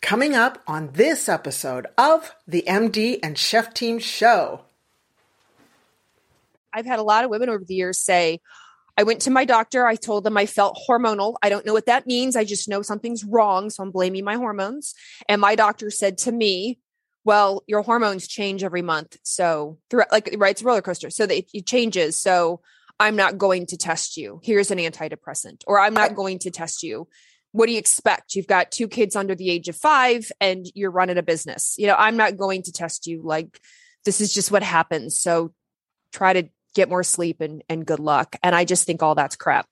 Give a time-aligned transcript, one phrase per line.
[0.00, 4.62] Coming up on this episode of the MD and Chef Team Show.
[6.72, 8.40] I've had a lot of women over the years say,
[8.96, 9.86] I went to my doctor.
[9.86, 11.34] I told them I felt hormonal.
[11.42, 12.36] I don't know what that means.
[12.36, 13.70] I just know something's wrong.
[13.70, 14.94] So I'm blaming my hormones.
[15.28, 16.78] And my doctor said to me,
[17.24, 19.16] well, your hormones change every month.
[19.22, 21.10] So throughout, like, right, it's a roller coaster.
[21.10, 22.18] So that it changes.
[22.18, 22.60] So
[23.00, 24.40] I'm not going to test you.
[24.42, 27.08] Here's an antidepressant, or I'm not going to test you.
[27.52, 28.34] What do you expect?
[28.34, 31.74] You've got two kids under the age of five and you're running a business.
[31.78, 33.22] You know, I'm not going to test you.
[33.24, 33.58] Like,
[34.04, 35.18] this is just what happens.
[35.18, 35.52] So
[36.12, 38.36] try to get more sleep and, and good luck.
[38.42, 39.66] And I just think all that's crap.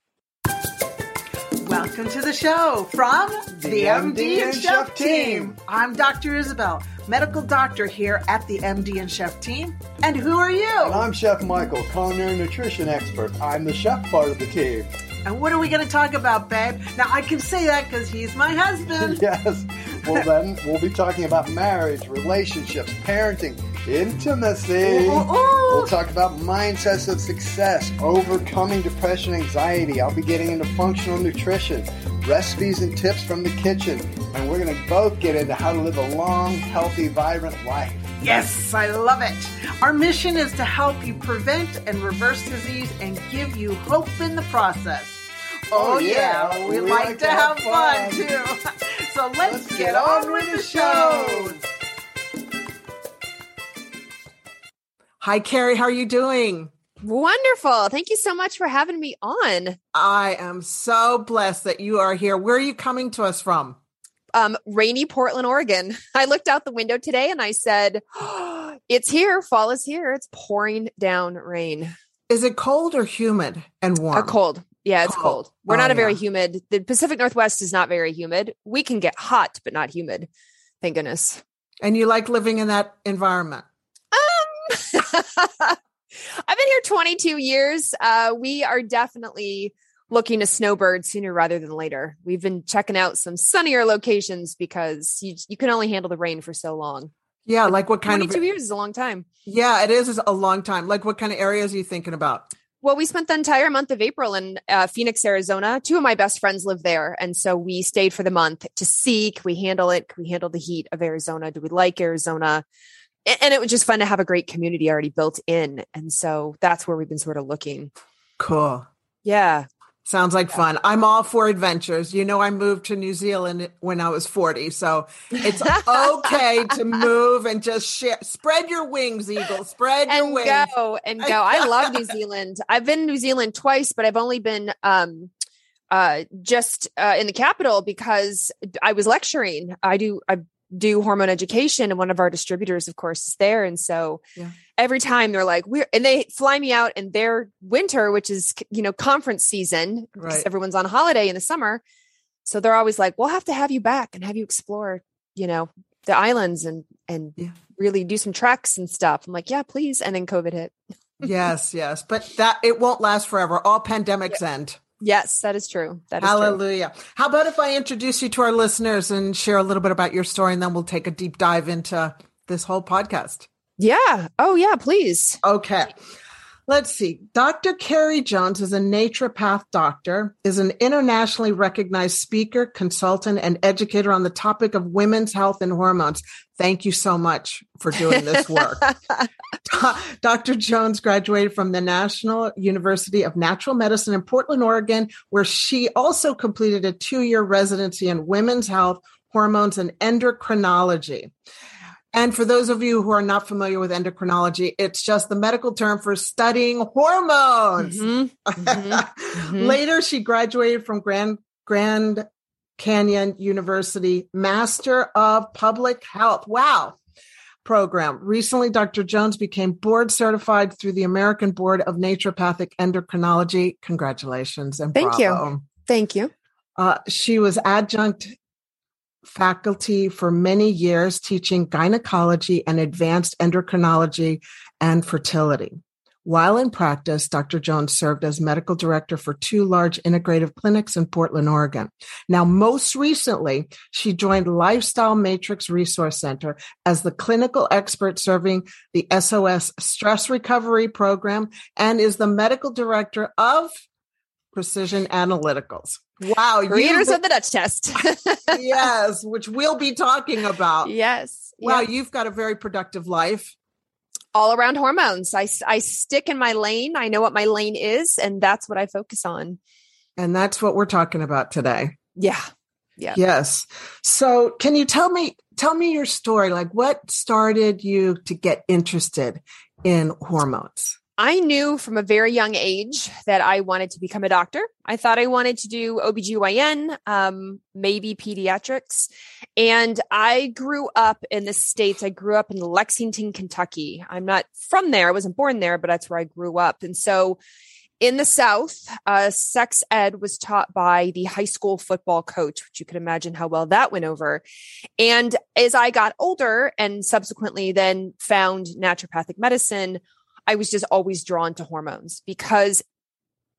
[1.69, 3.29] Welcome to the show from
[3.61, 5.57] the, the MD and Chef team.
[5.69, 6.35] I'm Dr.
[6.35, 9.77] Isabel, medical doctor here at the MD and Chef team.
[10.03, 10.83] And who are you?
[10.85, 13.33] And I'm Chef Michael, culinary nutrition expert.
[13.41, 14.85] I'm the chef part of the team.
[15.25, 16.81] And what are we going to talk about, babe?
[16.97, 19.19] Now, I can say that because he's my husband.
[19.23, 19.67] yes.
[20.07, 24.73] Well, then we'll be talking about marriage, relationships, parenting, intimacy.
[24.73, 25.75] Ooh, ooh, ooh.
[25.75, 30.01] We'll talk about mindsets of success, overcoming depression, anxiety.
[30.01, 31.85] I'll be getting into functional nutrition,
[32.27, 34.01] recipes and tips from the kitchen.
[34.35, 37.93] And we're going to both get into how to live a long, healthy, vibrant life.
[38.23, 39.83] Yes, I love it.
[39.83, 44.37] Our mission is to help you prevent and reverse disease and give you hope in
[44.37, 45.16] the process.
[45.73, 49.05] Oh, oh yeah, yeah, we, we like, like, to have, have fun, fun too.
[49.13, 51.53] so let's, let's get, get, on with the show.
[55.19, 55.77] Hi, Carrie.
[55.77, 56.71] How are you doing?
[57.03, 57.89] Wonderful.
[57.89, 59.77] Thank you so much for having me on.
[59.93, 62.37] I am so blessed that you are here.
[62.37, 63.77] Where are you coming to us from?
[64.35, 65.97] Um, rainy Portland, Oregon.
[66.15, 68.53] I looked out the window today and I said, oh,
[68.89, 69.43] It's here.
[69.43, 70.13] Fall is here.
[70.13, 71.97] It's pouring down rain.
[72.29, 74.19] Is it cold or humid and warm?
[74.19, 74.63] Uh, cold.
[74.87, 75.47] Yeah, it's cold.
[75.47, 75.53] cold.
[75.65, 76.19] We're oh, not a very yeah.
[76.19, 76.63] humid.
[76.71, 78.55] The Pacific Northwest is not very humid.
[78.65, 80.29] We can get hot, but not humid.
[80.81, 81.43] Thank goodness.
[81.83, 83.65] And you like living in that environment?
[84.13, 84.79] Um,
[86.47, 87.95] I've been here 22 years.
[88.01, 89.75] Uh, we are definitely
[90.09, 92.17] looking to snowbird sooner rather than later.
[92.25, 96.41] We've been checking out some sunnier locations because you you can only handle the rain
[96.43, 97.11] for so long.
[97.45, 99.25] Yeah, like what kind 22 of 22 years is a long time.
[99.47, 100.87] Yeah, it is a long time.
[100.87, 102.53] Like what kind of areas are you thinking about?
[102.87, 105.81] Well, we spent the entire month of April in uh, Phoenix, Arizona.
[105.83, 107.17] Two of my best friends live there.
[107.19, 110.07] And so we stayed for the month to see can we handle it?
[110.07, 111.51] Can we handle the heat of Arizona?
[111.51, 112.65] Do we like Arizona?
[113.43, 115.83] And it was just fun to have a great community already built in.
[115.95, 117.91] And so that's where we've been sort of looking.
[118.39, 118.87] Cool.
[119.25, 119.65] Yeah.
[120.07, 120.57] Sounds like yeah.
[120.57, 120.79] fun.
[120.85, 122.15] I'm all for adventures.
[122.15, 124.71] You know, I moved to New Zealand when I was 40.
[124.71, 129.65] So it's okay to move and just share, spread your wings, Eagle.
[129.65, 130.71] Spread and your wings.
[130.77, 131.27] Go and go.
[131.27, 132.59] I love New Zealand.
[132.69, 135.31] I've been to New Zealand twice, but I've only been um
[135.91, 139.75] uh just uh in the capital because I was lecturing.
[139.83, 140.39] I do I
[140.77, 144.51] do hormone education and one of our distributors of course is there and so yeah.
[144.77, 148.53] every time they're like we're and they fly me out in their winter which is
[148.71, 150.47] you know conference season because right.
[150.47, 151.83] everyone's on holiday in the summer
[152.43, 155.03] so they're always like we'll have to have you back and have you explore
[155.37, 155.69] you know
[156.07, 157.51] the islands and and yeah.
[157.79, 160.73] really do some treks and stuff i'm like yeah please and then covid hit
[161.21, 164.55] yes yes but that it won't last forever all pandemics yeah.
[164.55, 166.01] end Yes, that is true.
[166.09, 166.93] That is Hallelujah.
[166.95, 167.05] True.
[167.17, 170.15] How about if I introduce you to our listeners and share a little bit about
[170.15, 172.15] your story and then we'll take a deep dive into
[172.49, 173.49] this whole podcast?
[173.79, 174.29] Yeah.
[174.39, 175.39] Oh, yeah, please.
[175.45, 175.87] Okay.
[176.69, 177.21] Let's see.
[177.33, 177.75] Dr.
[177.75, 184.25] Carrie Jones is a naturopath doctor, is an internationally recognized speaker, consultant, and educator on
[184.25, 186.23] the topic of women's health and hormones.
[186.59, 188.83] Thank you so much for doing this work.
[190.21, 190.57] Dr.
[190.57, 196.35] Jones graduated from the National University of Natural Medicine in Portland, Oregon, where she also
[196.35, 198.99] completed a two year residency in women's health,
[199.29, 201.31] hormones, and endocrinology.
[202.17, 205.75] And for those of you who are not familiar with endocrinology, it's just the medical
[205.75, 208.01] term for studying hormones.
[208.01, 208.27] Mm-hmm.
[209.37, 209.67] Mm-hmm.
[209.67, 212.27] Later, she graduated from Grand, Grand
[212.79, 216.49] Canyon University Master of Public Health.
[216.49, 216.95] Wow.
[217.65, 218.19] Program.
[218.23, 219.05] Recently, Dr.
[219.05, 223.77] Jones became board certified through the American Board of Naturopathic Endocrinology.
[223.83, 225.51] Congratulations and thank bravo.
[225.51, 225.63] you.
[225.87, 226.33] Thank you.
[226.77, 228.29] Uh, she was adjunct
[229.27, 234.43] faculty for many years teaching gynecology and advanced endocrinology
[234.81, 235.73] and fertility.
[236.27, 237.61] While in practice, Dr.
[237.61, 241.89] Jones served as medical director for two large integrative clinics in Portland, Oregon.
[242.29, 249.07] Now, most recently, she joined Lifestyle Matrix Resource Center as the clinical expert serving the
[249.21, 253.71] SOS Stress Recovery Program and is the medical director of
[254.53, 255.99] Precision Analyticals.
[256.21, 256.63] Wow.
[256.67, 257.93] Creators of the Dutch test.
[258.59, 260.89] yes, which we'll be talking about.
[260.89, 261.53] Yes.
[261.59, 263.55] Wow, you've got a very productive life.
[264.35, 265.35] All around hormones.
[265.35, 266.95] I, I stick in my lane.
[266.97, 269.59] I know what my lane is, and that's what I focus on.
[270.17, 271.97] And that's what we're talking about today.
[272.15, 272.41] Yeah.
[272.97, 273.15] Yeah.
[273.17, 273.67] Yes.
[274.03, 276.51] So can you tell me tell me your story?
[276.51, 279.41] Like what started you to get interested
[279.85, 280.99] in hormones?
[281.19, 284.61] I knew from a very young age that I wanted to become a doctor.
[284.85, 289.09] I thought I wanted to do OBGYN, um, maybe pediatrics.
[289.57, 292.03] And I grew up in the States.
[292.03, 294.05] I grew up in Lexington, Kentucky.
[294.11, 295.09] I'm not from there.
[295.09, 296.83] I wasn't born there, but that's where I grew up.
[296.83, 297.39] And so
[297.99, 298.77] in the South,
[299.07, 303.33] uh, sex ed was taught by the high school football coach, which you can imagine
[303.33, 304.43] how well that went over.
[304.99, 310.01] And as I got older and subsequently then found naturopathic medicine,
[310.47, 312.83] I was just always drawn to hormones because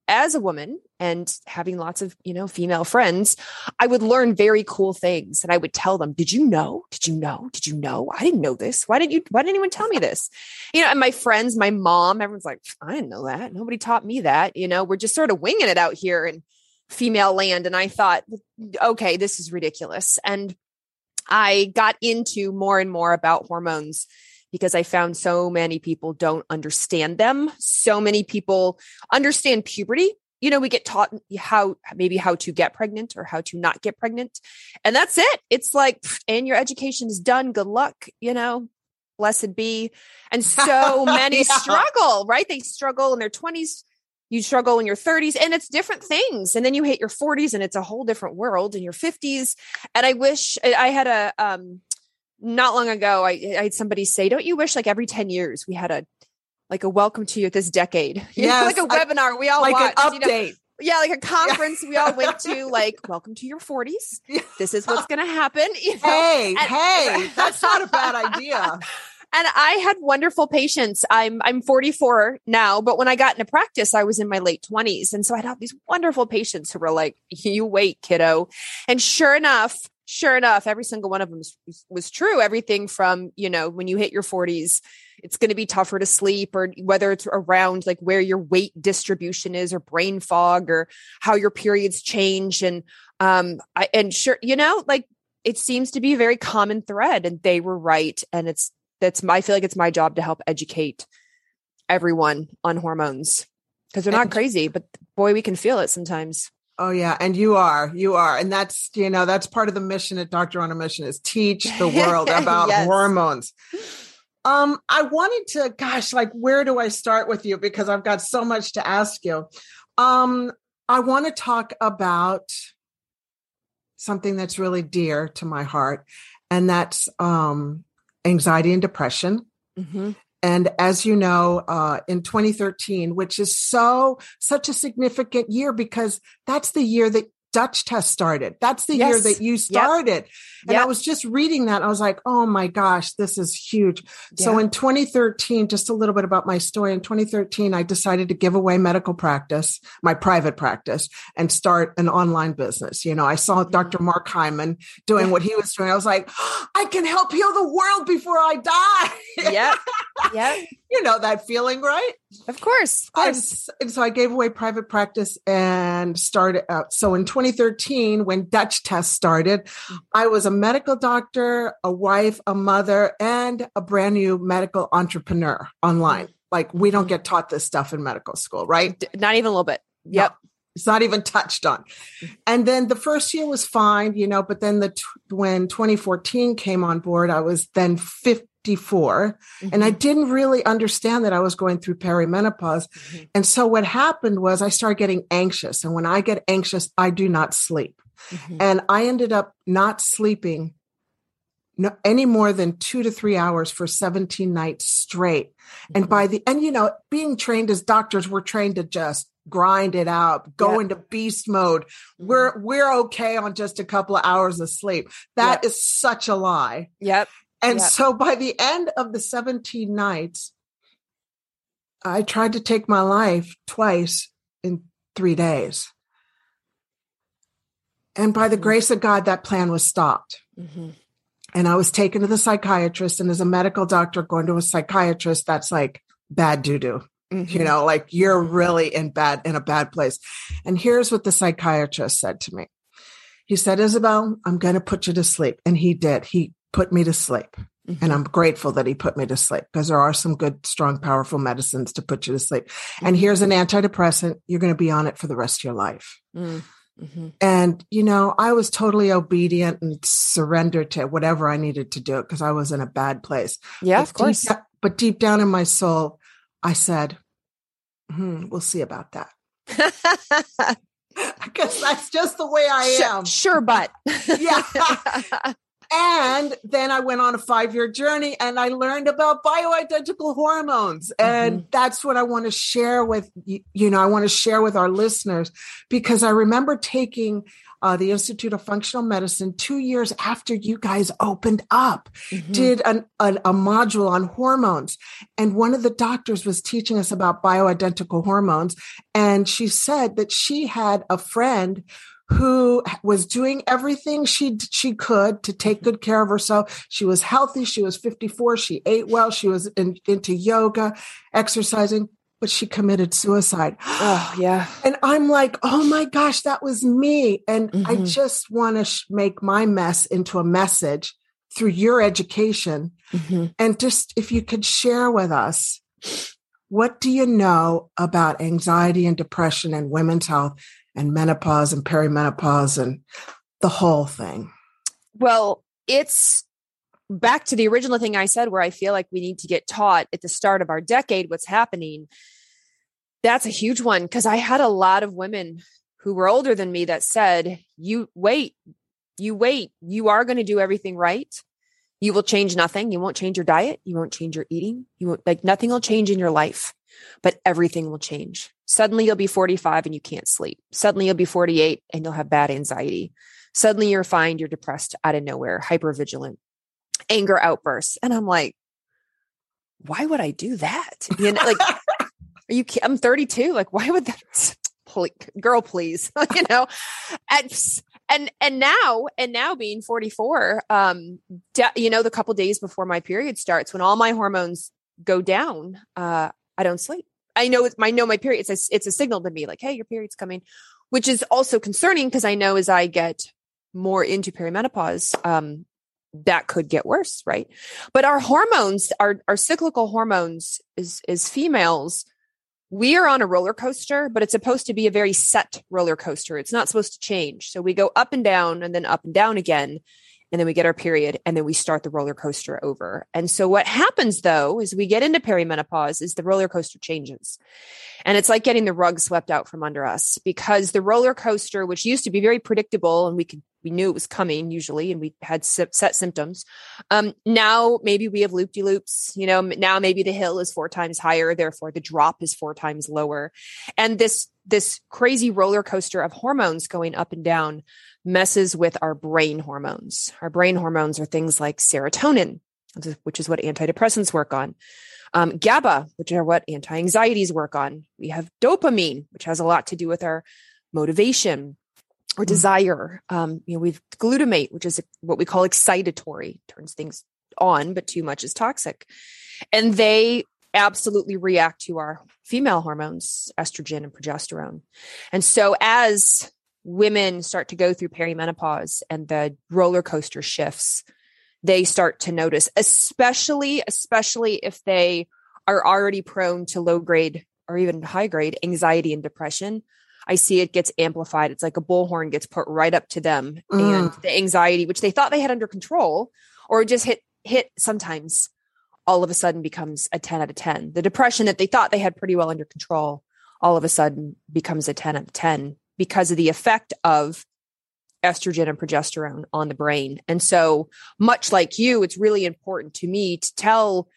[0.07, 3.36] as a woman and having lots of, you know, female friends,
[3.78, 6.86] I would learn very cool things and I would tell them, did you know?
[6.92, 7.50] Did you know?
[7.51, 8.10] Did you know?
[8.18, 8.88] I didn't know this.
[8.88, 10.30] Why didn't you, why didn't anyone tell me this?
[10.74, 13.54] You know, and my friends, my mom, everyone's like, I didn't know that.
[13.54, 14.56] Nobody taught me that.
[14.56, 16.42] You know, we're just sort of winging it out here in
[16.89, 17.66] female land.
[17.66, 18.24] And I thought,
[18.81, 20.19] okay, this is ridiculous.
[20.24, 20.56] And
[21.30, 24.07] I got into more and more about hormones
[24.51, 27.51] because I found so many people don't understand them.
[27.57, 28.79] So many people
[29.11, 30.11] understand puberty.
[30.39, 33.81] You know, we get taught how maybe how to get pregnant or how to not
[33.81, 34.39] get pregnant.
[34.83, 35.39] And that's it.
[35.49, 37.53] It's like, and your education is done.
[37.53, 38.69] Good luck, you know,
[39.17, 39.91] blessed be.
[40.31, 41.57] And so many yeah.
[41.57, 42.47] struggle, right?
[42.47, 43.83] They struggle in their 20s.
[44.29, 46.55] You struggle in your 30s and it's different things.
[46.55, 49.55] And then you hit your 40s and it's a whole different world in your 50s.
[49.95, 51.79] And I wish I had a, um,
[52.39, 55.66] not long ago, I, I had somebody say, "Don't you wish like every ten years
[55.68, 56.06] we had a
[56.69, 60.00] like a welcome to you this decade, yeah, like a webinar we all like watched,
[60.00, 60.56] an update." You know?
[60.80, 61.89] Yeah, like a conference yeah.
[61.89, 64.19] we all went to, like, welcome to your 40s.
[64.60, 65.68] This is what's going to happen.
[65.81, 66.00] You know?
[66.04, 68.80] Hey, and, hey, that's not a bad idea.
[69.34, 71.04] And I had wonderful patients.
[71.10, 74.66] I'm I'm 44 now, but when I got into practice, I was in my late
[74.72, 78.48] 20s, and so I had have these wonderful patients who were like, "You wait, kiddo,"
[78.88, 79.75] and sure enough,
[80.07, 82.39] sure enough, every single one of them was, was, true.
[82.39, 84.81] Everything from, you know, when you hit your 40s,
[85.21, 88.71] it's going to be tougher to sleep, or whether it's around like where your weight
[88.81, 90.88] distribution is, or brain fog, or
[91.19, 92.63] how your periods change.
[92.63, 92.83] And,
[93.19, 95.06] um, I, and sure, you know, like
[95.44, 98.19] it seems to be a very common thread, and they were right.
[98.31, 98.71] And it's,
[99.01, 101.06] that's my, I feel like it's my job to help educate
[101.89, 103.45] everyone on hormones
[103.89, 104.83] because they're not crazy, but
[105.18, 106.50] boy, we can feel it sometimes.
[106.79, 109.81] Oh yeah, and you are, you are, and that's you know that's part of the
[109.81, 112.85] mission at Doctor on a Mission is teach the world about yes.
[112.85, 113.53] hormones.
[114.45, 118.21] Um, I wanted to, gosh, like where do I start with you because I've got
[118.21, 119.47] so much to ask you.
[119.97, 120.51] Um,
[120.88, 122.50] I want to talk about
[123.97, 126.06] something that's really dear to my heart,
[126.51, 127.83] and that's um,
[128.24, 129.47] anxiety and depression.
[129.77, 130.12] Mm-hmm.
[130.47, 136.21] And as you know, uh, in 2013, which is so, such a significant year because
[136.45, 137.25] that's the year that
[137.57, 138.54] Dutch test started.
[138.62, 139.09] That's the yes.
[139.09, 140.12] year that you started.
[140.12, 140.30] Yep.
[140.68, 140.83] And yep.
[140.83, 141.81] I was just reading that.
[141.81, 144.04] I was like, oh my gosh, this is huge.
[144.36, 146.94] So in 2013, just a little bit about my story.
[146.94, 152.09] In 2013, I decided to give away medical practice, my private practice, and start an
[152.09, 153.06] online business.
[153.06, 153.71] You know, I saw mm-hmm.
[153.71, 154.03] Dr.
[154.03, 154.77] Mark Hyman
[155.07, 155.89] doing what he was doing.
[155.89, 156.30] I was like,
[156.75, 159.51] I can help heal the world before I die.
[159.51, 159.74] Yeah.
[160.31, 160.62] Yeah.
[160.91, 162.12] you know that feeling, right?
[162.48, 163.08] Of course.
[163.08, 163.70] Of course.
[163.79, 166.93] And, so I gave away private practice and started out.
[166.93, 169.68] So in 2013, when Dutch Test started.
[170.13, 175.68] I was a medical doctor, a wife, a mother, and a brand new medical entrepreneur
[175.82, 176.30] online.
[176.51, 179.01] Like we don't get taught this stuff in medical school, right?
[179.16, 179.82] Not even a little bit.
[180.06, 180.32] Yep.
[180.32, 181.84] No, it's not even touched on.
[182.46, 184.94] And then the first year was fine, you know, but then the
[185.30, 187.98] when 2014 came on board, I was then
[188.67, 189.69] 54 mm-hmm.
[189.74, 189.97] and I mm-hmm.
[189.97, 192.88] didn't really understand that I was going through perimenopause.
[192.88, 193.24] Mm-hmm.
[193.36, 197.09] And so what happened was I started getting anxious and when I get anxious, I
[197.09, 198.01] do not sleep.
[198.29, 198.57] Mm-hmm.
[198.59, 200.74] And I ended up not sleeping
[201.79, 205.50] no, any more than two to three hours for 17 nights straight.
[205.50, 205.91] Mm-hmm.
[205.95, 209.95] And by the, and you know, being trained as doctors, we're trained to just grind
[209.95, 211.83] it out, go into beast mode.
[211.83, 212.27] Mm-hmm.
[212.27, 215.09] We're, we're okay on just a couple of hours of sleep.
[215.36, 215.65] That yep.
[215.65, 216.89] is such a lie.
[217.00, 217.29] Yep.
[217.61, 217.89] And yep.
[217.89, 220.53] so by the end of the 17 nights,
[222.05, 224.31] I tried to take my life twice
[224.63, 224.83] in
[225.15, 225.91] three days.
[228.15, 228.63] And by the mm-hmm.
[228.63, 230.39] grace of God, that plan was stopped.
[230.59, 230.89] Mm-hmm.
[231.53, 233.19] And I was taken to the psychiatrist.
[233.19, 237.03] And as a medical doctor, going to a psychiatrist, that's like bad doo doo.
[237.33, 237.57] Mm-hmm.
[237.57, 240.19] You know, like you're really in bad in a bad place.
[240.65, 242.67] And here's what the psychiatrist said to me.
[243.45, 245.61] He said, Isabel, I'm going to put you to sleep.
[245.65, 246.25] And he did.
[246.25, 247.55] He put me to sleep.
[247.88, 248.03] Mm-hmm.
[248.03, 250.97] And I'm grateful that he put me to sleep because there are some good, strong,
[250.97, 252.69] powerful medicines to put you to sleep.
[253.00, 253.21] And mm-hmm.
[253.21, 254.41] here's an antidepressant.
[254.47, 256.19] You're going to be on it for the rest of your life.
[256.36, 257.29] Mm-hmm.
[257.39, 262.17] And, you know, I was totally obedient and surrendered to whatever I needed to do
[262.17, 263.59] because I was in a bad place.
[263.81, 264.41] Yeah, but of course.
[264.41, 266.19] Deep, but deep down in my soul,
[266.63, 267.17] I said,
[268.12, 269.29] hmm, we'll see about that.
[271.17, 273.25] I guess that's just the way I am.
[273.25, 273.91] Sure, sure but
[274.39, 275.53] yeah.
[275.91, 281.12] And then I went on a five year journey and I learned about bioidentical hormones.
[281.20, 281.67] And mm-hmm.
[281.72, 284.89] that's what I want to share with you know, I want to share with our
[284.89, 285.51] listeners
[285.89, 287.44] because I remember taking
[287.82, 292.51] uh, the Institute of Functional Medicine two years after you guys opened up, mm-hmm.
[292.51, 294.98] did an, an, a module on hormones.
[295.38, 298.75] And one of the doctors was teaching us about bioidentical hormones.
[299.13, 301.84] And she said that she had a friend
[302.29, 306.86] who was doing everything she she could to take good care of herself.
[306.89, 307.63] She was healthy.
[307.63, 308.57] She was 54.
[308.57, 309.31] She ate well.
[309.31, 310.93] She was in, into yoga,
[311.34, 313.77] exercising but she committed suicide.
[313.84, 314.67] Oh, yeah.
[314.84, 317.43] And I'm like, oh my gosh, that was me.
[317.48, 317.88] And mm-hmm.
[317.88, 321.15] I just want to sh- make my mess into a message
[321.55, 322.91] through your education.
[323.12, 323.48] Mm-hmm.
[323.57, 325.81] And just if you could share with us,
[326.69, 330.60] what do you know about anxiety and depression and women's health
[330.98, 333.01] and menopause and perimenopause and
[333.62, 334.51] the whole thing?
[335.13, 336.44] Well, it's
[337.10, 339.68] back to the original thing I said, where I feel like we need to get
[339.68, 342.08] taught at the start of our decade what's happening.
[343.24, 345.62] That's a huge one because I had a lot of women
[346.01, 348.56] who were older than me that said, You wait,
[349.18, 351.34] you wait, you are going to do everything right.
[352.00, 352.92] You will change nothing.
[352.92, 353.80] You won't change your diet.
[353.84, 354.86] You won't change your eating.
[355.00, 356.74] You won't like nothing will change in your life,
[357.22, 358.51] but everything will change.
[358.65, 360.60] Suddenly you'll be 45 and you can't sleep.
[360.72, 363.13] Suddenly you'll be 48 and you'll have bad anxiety.
[363.53, 366.39] Suddenly you're fine, you're depressed out of nowhere, hyper vigilant
[367.10, 367.98] anger outbursts.
[368.01, 368.56] And I'm like,
[369.79, 371.08] why would I do that?
[371.20, 372.06] You know, like, are
[372.50, 373.53] you, I'm 32.
[373.53, 376.67] Like, why would that, please, girl, please, you know,
[377.29, 377.70] and,
[378.10, 381.20] and, and now, and now being 44, um,
[381.53, 384.72] de- you know, the couple days before my period starts, when all my hormones
[385.03, 387.05] go down, uh, I don't sleep.
[387.35, 388.39] I know it's I know my period.
[388.47, 390.41] It's a, it's a signal to me like, Hey, your period's coming,
[390.89, 393.31] which is also concerning because I know as I get
[393.73, 395.65] more into perimenopause, um,
[396.25, 397.47] that could get worse, right?
[397.93, 402.05] But our hormones, our, our cyclical hormones is, is females.
[402.69, 405.95] We are on a roller coaster, but it's supposed to be a very set roller
[405.95, 406.37] coaster.
[406.37, 407.49] It's not supposed to change.
[407.49, 409.79] So we go up and down and then up and down again.
[410.31, 413.07] And then we get our period and then we start the roller coaster over.
[413.13, 417.39] And so what happens though is we get into perimenopause is the roller coaster changes.
[418.05, 421.65] And it's like getting the rug swept out from under us because the roller coaster,
[421.65, 424.93] which used to be very predictable and we could we knew it was coming usually
[424.93, 426.46] and we had set symptoms
[426.89, 430.53] um, now maybe we have loop de loops you know now maybe the hill is
[430.53, 433.31] four times higher therefore the drop is four times lower
[433.77, 437.62] and this this crazy roller coaster of hormones going up and down
[438.07, 442.39] messes with our brain hormones our brain hormones are things like serotonin
[443.03, 444.55] which is what antidepressants work on
[445.13, 447.85] um, GABA, which are what anti anxieties work on.
[447.97, 450.23] We have dopamine, which has a lot to do with our
[450.73, 451.57] motivation
[452.17, 452.27] or mm.
[452.27, 453.01] desire.
[453.09, 457.03] Um, you know, we've glutamate, which is what we call excitatory, turns things
[457.37, 458.87] on, but too much is toxic.
[459.51, 460.23] And they
[460.53, 464.61] absolutely react to our female hormones, estrogen and progesterone.
[465.11, 466.31] And so as
[466.67, 470.83] women start to go through perimenopause and the roller coaster shifts,
[471.41, 475.07] they start to notice, especially, especially if they
[475.47, 479.63] are already prone to low grade or even high grade anxiety and depression
[480.07, 481.31] I see it gets amplified.
[481.31, 483.62] It's like a bullhorn gets put right up to them mm.
[483.62, 486.12] and the anxiety, which they thought they had under control
[486.50, 488.29] or just hit, hit sometimes
[488.86, 490.71] all of a sudden becomes a 10 out of 10.
[490.74, 493.03] The depression that they thought they had pretty well under control
[493.41, 497.25] all of a sudden becomes a 10 out of 10 because of the effect of
[498.03, 500.00] estrogen and progesterone on the brain.
[500.07, 500.69] And so
[501.00, 503.88] much like you, it's really important to me to tell,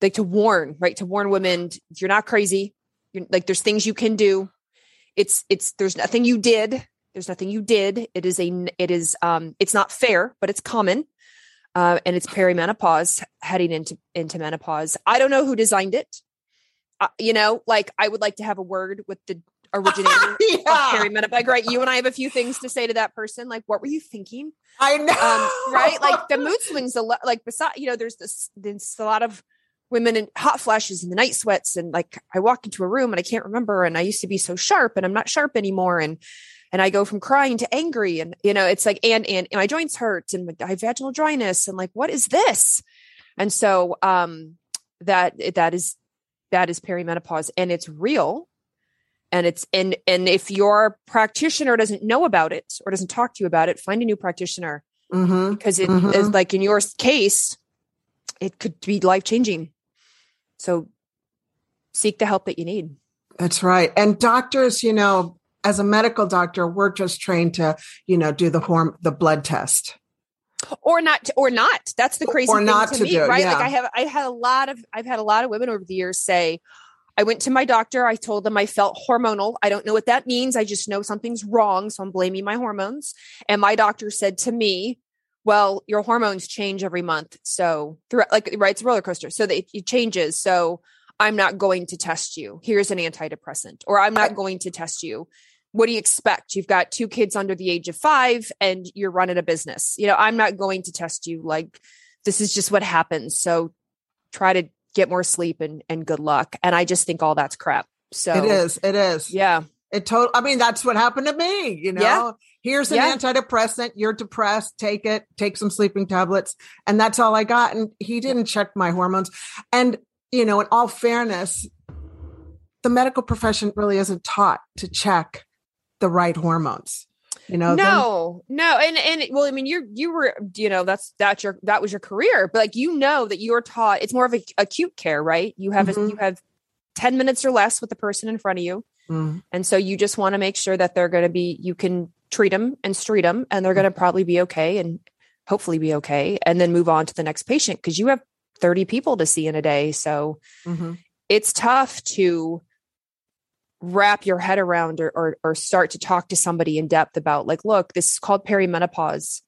[0.00, 0.96] like to warn, right?
[0.96, 2.74] To warn women, you're not crazy.
[3.12, 4.50] You're, like there's things you can do
[5.18, 9.16] it's it's there's nothing you did there's nothing you did it is a it is
[9.20, 11.04] um it's not fair but it's common
[11.74, 16.16] uh, and it's perimenopause heading into into menopause i don't know who designed it
[17.00, 19.42] uh, you know like i would like to have a word with the
[19.74, 20.58] originator yeah.
[20.58, 21.64] of perimenopause right?
[21.64, 23.86] You and i have a few things to say to that person like what were
[23.86, 24.52] you thinking?
[24.80, 26.00] I know um, right?
[26.00, 29.22] like the mood swings a lot like beside you know there's this there's a lot
[29.22, 29.42] of
[29.90, 33.12] women in hot flashes and the night sweats and like I walk into a room
[33.12, 35.52] and I can't remember and I used to be so sharp and I'm not sharp
[35.56, 36.18] anymore and
[36.70, 39.58] and I go from crying to angry and you know it's like and and, and
[39.58, 42.82] my joints hurt and I have vaginal dryness and like what is this?
[43.36, 44.56] And so um
[45.00, 45.96] that that is
[46.50, 48.47] that is perimenopause and it's real
[49.32, 53.42] and it's and and if your practitioner doesn't know about it or doesn't talk to
[53.44, 54.82] you about it find a new practitioner
[55.12, 55.54] Mm-hmm.
[55.54, 56.14] because it Mhm.
[56.14, 57.56] is like in your case
[58.42, 59.70] it could be life changing
[60.58, 60.88] so
[61.94, 62.94] seek the help that you need
[63.38, 63.92] That's right.
[63.96, 68.50] And doctors, you know, as a medical doctor, we're just trained to, you know, do
[68.50, 69.96] the horm the blood test.
[70.82, 73.40] or not or not that's the crazy Or thing not to, to me do right
[73.44, 73.52] yeah.
[73.54, 75.84] like i have i had a lot of i've had a lot of women over
[75.86, 76.60] the years say
[77.18, 78.06] i went to my doctor.
[78.06, 79.56] I told them i felt hormonal.
[79.62, 80.56] I don't know what that means.
[80.56, 83.14] I just know something's wrong so i'm blaming my hormones.
[83.48, 84.98] And my doctor said to me
[85.44, 89.30] well your hormones change every month so throughout like right it's a roller coaster.
[89.30, 90.38] So it, it changes.
[90.38, 90.80] So
[91.20, 92.60] i'm not going to test you.
[92.62, 93.82] Here's an antidepressant.
[93.86, 95.28] Or i'm not going to test you.
[95.72, 96.54] What do you expect?
[96.54, 99.96] You've got two kids under the age of five and you're running a business.
[99.98, 101.42] You know, I'm not going to test you.
[101.44, 101.78] Like,
[102.24, 103.38] this is just what happens.
[103.38, 103.72] So
[104.32, 104.68] try to
[104.98, 106.56] get more sleep and, and good luck.
[106.62, 107.86] And I just think all that's crap.
[108.12, 108.78] So It is.
[108.82, 109.32] It is.
[109.32, 109.62] Yeah.
[109.90, 110.30] It total.
[110.34, 111.70] I mean, that's what happened to me.
[111.82, 112.30] You know, Yeah.
[112.62, 113.14] here's an Yeah.
[113.16, 113.92] antidepressant.
[113.94, 114.76] You're depressed.
[114.78, 115.24] Take it.
[115.38, 116.54] Take some sleeping tablets,
[116.86, 117.74] and that's all I got.
[117.74, 119.30] And he didn't check my hormones.
[119.72, 119.96] And
[120.30, 121.66] you know, in all fairness,
[122.82, 125.46] the medical profession really isn't taught to check
[126.00, 127.07] the right hormones.
[127.48, 128.78] You know, them- no, no.
[128.78, 131.92] And, and well, I mean, you're, you were, you know, that's, that's your, that was
[131.92, 135.22] your career, but like, you know, that you're taught, it's more of a acute care,
[135.22, 135.54] right?
[135.56, 136.10] You have, a, Mhm.
[136.10, 136.40] you have
[136.96, 138.84] 10 minutes or less with the person in front of you.
[139.08, 139.42] Mm.
[139.52, 142.12] And so you just want to make sure that they're going to be, you can
[142.30, 145.00] treat them and street them and they're going to probably be okay and
[145.46, 146.38] hopefully be okay.
[146.42, 148.20] And then move on to the next patient because you have
[148.60, 149.92] 30 people to see in a day.
[149.92, 150.98] So Mhm.
[151.30, 152.60] it's tough to
[153.80, 157.46] wrap your head around or, or, or start to talk to somebody in depth about
[157.46, 159.42] like, look, this is called perimenopause.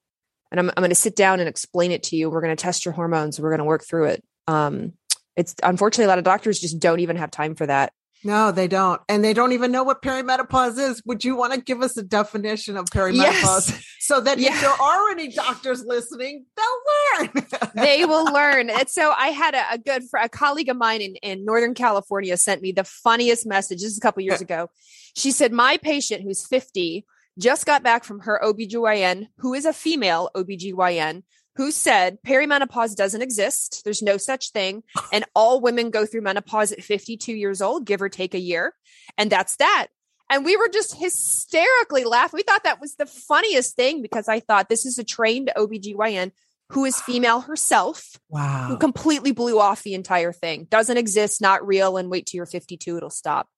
[0.50, 2.30] And I'm, I'm going to sit down and explain it to you.
[2.30, 3.40] We're going to test your hormones.
[3.40, 4.24] We're going to work through it.
[4.46, 4.94] Um,
[5.36, 7.92] it's unfortunately a lot of doctors just don't even have time for that.
[8.22, 9.00] No, they don't.
[9.08, 11.02] And they don't even know what perimenopause is.
[11.06, 14.54] Would you want to give us a definition of perimenopause so that Yeah.
[14.54, 17.46] if there are any doctors listening, they'll learn?
[17.74, 18.68] they will learn.
[18.68, 22.36] And so I had a, a good a colleague of mine in, in Northern California
[22.36, 23.78] sent me the funniest message.
[23.80, 24.70] This is a couple years ago.
[25.16, 27.06] She said, My patient who's 50
[27.38, 31.22] just got back from her OBGYN, who is a female OBGYN,
[31.56, 33.82] who said perimenopause doesn't exist.
[33.84, 34.82] There's no such thing.
[35.12, 38.74] And all women go through menopause at 52 years old, give or take a year.
[39.18, 39.88] And that's that.
[40.30, 42.38] And we were just hysterically laughing.
[42.38, 46.30] We thought that was the funniest thing because I thought this is a trained OBGYN
[46.70, 48.66] who is female herself, Wow.
[48.68, 50.68] who completely blew off the entire thing.
[50.70, 53.48] Doesn't exist, not real, and wait till you're 52, it'll stop.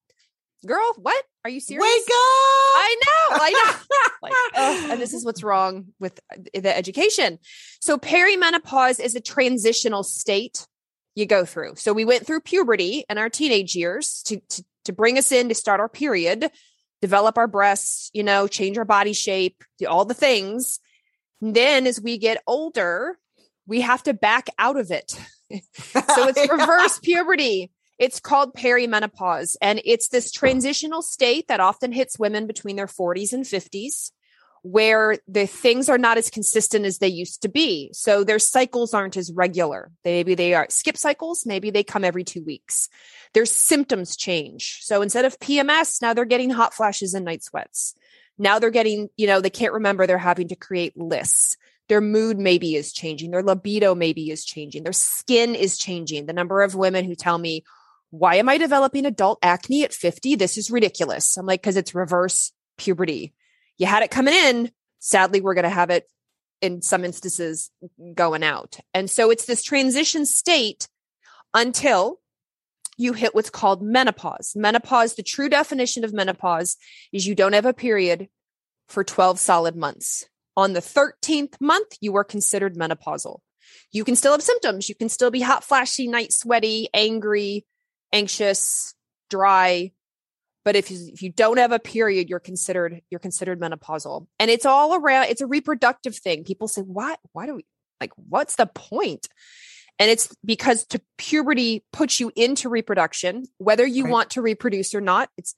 [0.67, 1.25] Girl, what?
[1.45, 1.83] Are you serious?
[1.83, 2.13] Wake up.
[2.15, 4.09] I know, I know.
[4.23, 7.39] like, and this is what's wrong with uh, the education.
[7.81, 10.67] So perimenopause is a transitional state
[11.15, 11.75] you go through.
[11.77, 15.49] So we went through puberty and our teenage years to, to, to bring us in
[15.49, 16.51] to start our period,
[17.01, 20.79] develop our breasts, you know, change our body shape, do all the things.
[21.41, 23.19] And then as we get older,
[23.67, 25.19] we have to back out of it.
[25.93, 27.71] So it's reverse puberty.
[28.03, 29.55] It's called perimenopause.
[29.63, 34.11] And it's this transitional state that often hits women between their 40s and 50s,
[34.63, 37.91] where the things are not as consistent as they used to be.
[37.93, 39.93] So their cycles aren't as regular.
[40.05, 42.89] Maybe they are skip cycles, maybe they come every two weeks.
[43.35, 44.81] Their symptoms change.
[44.83, 47.95] So instead of PMS, now they're getting hot flashes and night sweats.
[48.37, 51.57] Now they're getting, you know, they can't remember they're having to create lists
[51.89, 56.33] their mood maybe is changing their libido maybe is changing their skin is changing the
[56.33, 57.65] number of women who tell me
[58.13, 61.37] why am i developing adult acne at 50 this is ridiculous.
[61.37, 63.35] I'm like because it's reverse puberty.
[63.79, 64.71] You had it coming in.
[64.99, 66.09] Sadly we're going to have it
[66.61, 67.71] in some instances
[68.15, 68.79] going out.
[68.95, 70.89] And so it's this transition state
[71.55, 72.21] until
[72.99, 74.53] you hit what's called menopause.
[74.55, 76.77] Menopause the true definition of menopause
[77.13, 78.29] is you don't have a period
[78.89, 80.27] for 12 solid months.
[80.55, 83.39] On the 13th month, you are considered menopausal.
[83.91, 84.89] You can still have symptoms.
[84.89, 87.65] You can still be hot, flashy, night sweaty, angry,
[88.13, 88.95] anxious,
[89.31, 89.93] dry.
[90.65, 94.27] But if you, if you don't have a period, you're considered you're considered menopausal.
[94.39, 96.45] And it's all around it's a reproductive thing.
[96.45, 97.67] People say, "Why why do we
[98.01, 99.29] like what's the point?"
[99.99, 104.13] And it's because to puberty puts you into reproduction, whether you Right.
[104.13, 105.31] want to reproduce or not.
[105.37, 105.49] It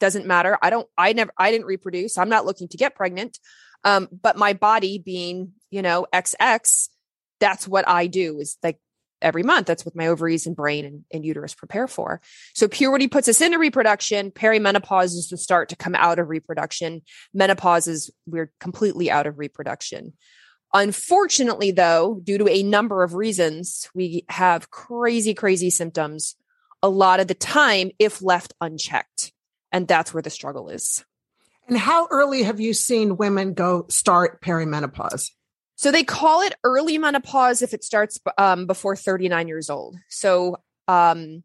[0.00, 0.58] doesn't matter.
[0.62, 2.16] I don't I never I didn't reproduce.
[2.16, 3.38] I'm not looking to get pregnant.
[3.84, 6.88] Um, but my body being, you know, XX,
[7.40, 8.78] that's what I do is like
[9.22, 9.66] every month.
[9.66, 12.20] That's what my ovaries and brain and, and uterus prepare for.
[12.54, 14.30] So puberty puts us into reproduction.
[14.30, 17.02] Perimenopause is the start to come out of reproduction.
[17.32, 20.12] Menopause is we're completely out of reproduction.
[20.74, 26.36] Unfortunately, though, due to a number of reasons, we have crazy, crazy symptoms
[26.82, 29.32] a lot of the time if left unchecked.
[29.70, 31.04] And that's where the struggle is.
[31.68, 35.30] And how early have you seen women go start perimenopause?
[35.76, 39.96] So they call it early menopause if it starts um, before 39 years old.
[40.08, 41.42] So um,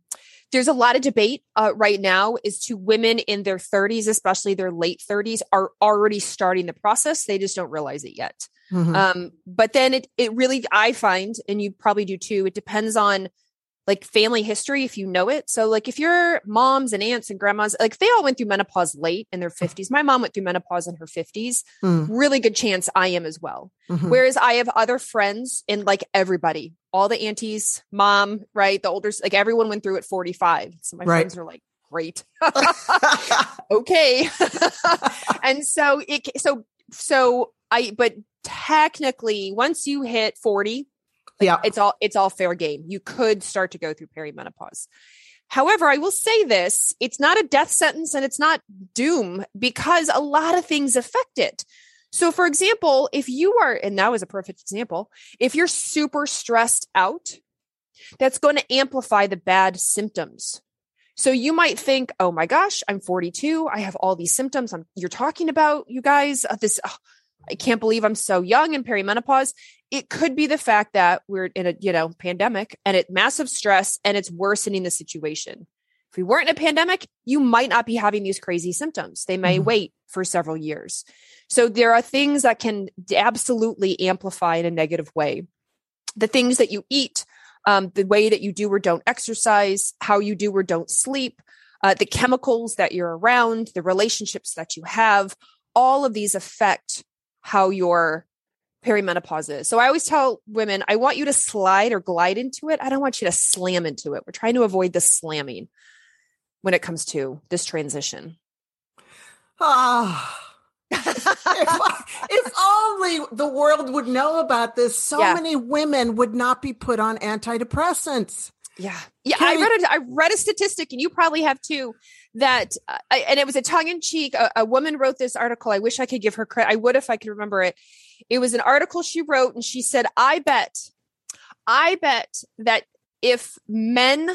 [0.52, 4.54] there's a lot of debate uh, right now as to women in their 30s, especially
[4.54, 7.26] their late 30s, are already starting the process.
[7.26, 8.48] They just don't realize it yet.
[8.72, 8.96] Mm-hmm.
[8.96, 12.46] Um, but then it it really I find, and you probably do too.
[12.48, 13.30] It depends on
[13.88, 15.50] like family history if you know it.
[15.50, 18.96] So like if your moms and aunts and grandmas, like they all went through menopause
[18.96, 19.90] late in their 50s.
[19.90, 21.64] My mom went through menopause in her 50s.
[21.84, 22.08] Mm.
[22.10, 23.72] Really good chance I am as well.
[23.90, 24.10] Mm-hmm.
[24.10, 28.84] Whereas I have other friends and like everybody, all the aunties, mom, right?
[28.84, 30.74] The older like everyone went through at 45.
[30.82, 31.20] So my right.
[31.22, 32.26] friends are like, great.
[33.72, 34.30] okay.
[35.44, 40.88] and so it so so I but technically once you hit 40
[41.40, 41.58] like, yeah.
[41.64, 42.86] It's all it's all fair game.
[42.88, 44.88] You could start to go through perimenopause.
[45.50, 48.62] However, I will say this, it's not a death sentence and it's not
[48.94, 51.64] doom because a lot of things affect it.
[52.12, 56.26] So for example, if you are and that was a perfect example, if you're super
[56.26, 57.30] stressed out,
[58.20, 60.62] that's going to amplify the bad symptoms.
[61.16, 63.68] So you might think, "Oh my gosh, I'm 42.
[63.68, 66.46] I have all these symptoms I'm, you're talking about, you guys.
[66.46, 66.96] Uh, this oh,
[67.50, 69.54] I can't believe I'm so young in perimenopause.
[69.90, 73.50] It could be the fact that we're in a, you know, pandemic and it massive
[73.50, 75.68] stress and it's worsening the situation.
[76.12, 79.26] If we weren't in a pandemic, you might not be having these crazy symptoms.
[79.26, 79.66] They may mm-hmm.
[79.66, 81.06] wait for several years.
[81.50, 85.44] So there are things that can absolutely amplify in a negative way.
[86.16, 87.26] The things that you eat,
[87.66, 91.42] um, the way that you do or don't exercise, how you do or don't sleep,
[91.84, 95.36] uh, the chemicals that you're around, the relationships that you have,
[95.76, 97.04] all of these affect
[97.42, 98.26] how your
[98.88, 99.68] perimenopause is.
[99.68, 102.80] So I always tell women, I want you to slide or glide into it.
[102.82, 104.24] I don't want you to slam into it.
[104.26, 105.68] We're trying to avoid the slamming
[106.62, 108.38] when it comes to this transition.
[109.60, 110.44] Ah.
[110.92, 111.18] if,
[112.30, 115.34] if, only the world would know about this, so yeah.
[115.34, 118.52] many women would not be put on antidepressants.
[118.80, 119.38] Yeah, yeah.
[119.38, 121.96] Can I read a, I read a statistic, and you probably have too.
[122.36, 124.36] That uh, and it was a tongue in cheek.
[124.36, 125.72] A, a, woman wrote this article.
[125.72, 126.72] I wish I could give her credit.
[126.72, 127.76] I would if I could remember it.
[128.30, 130.78] It was an article she wrote, and she said, "I bet,
[131.66, 132.84] I bet that
[133.22, 134.30] if men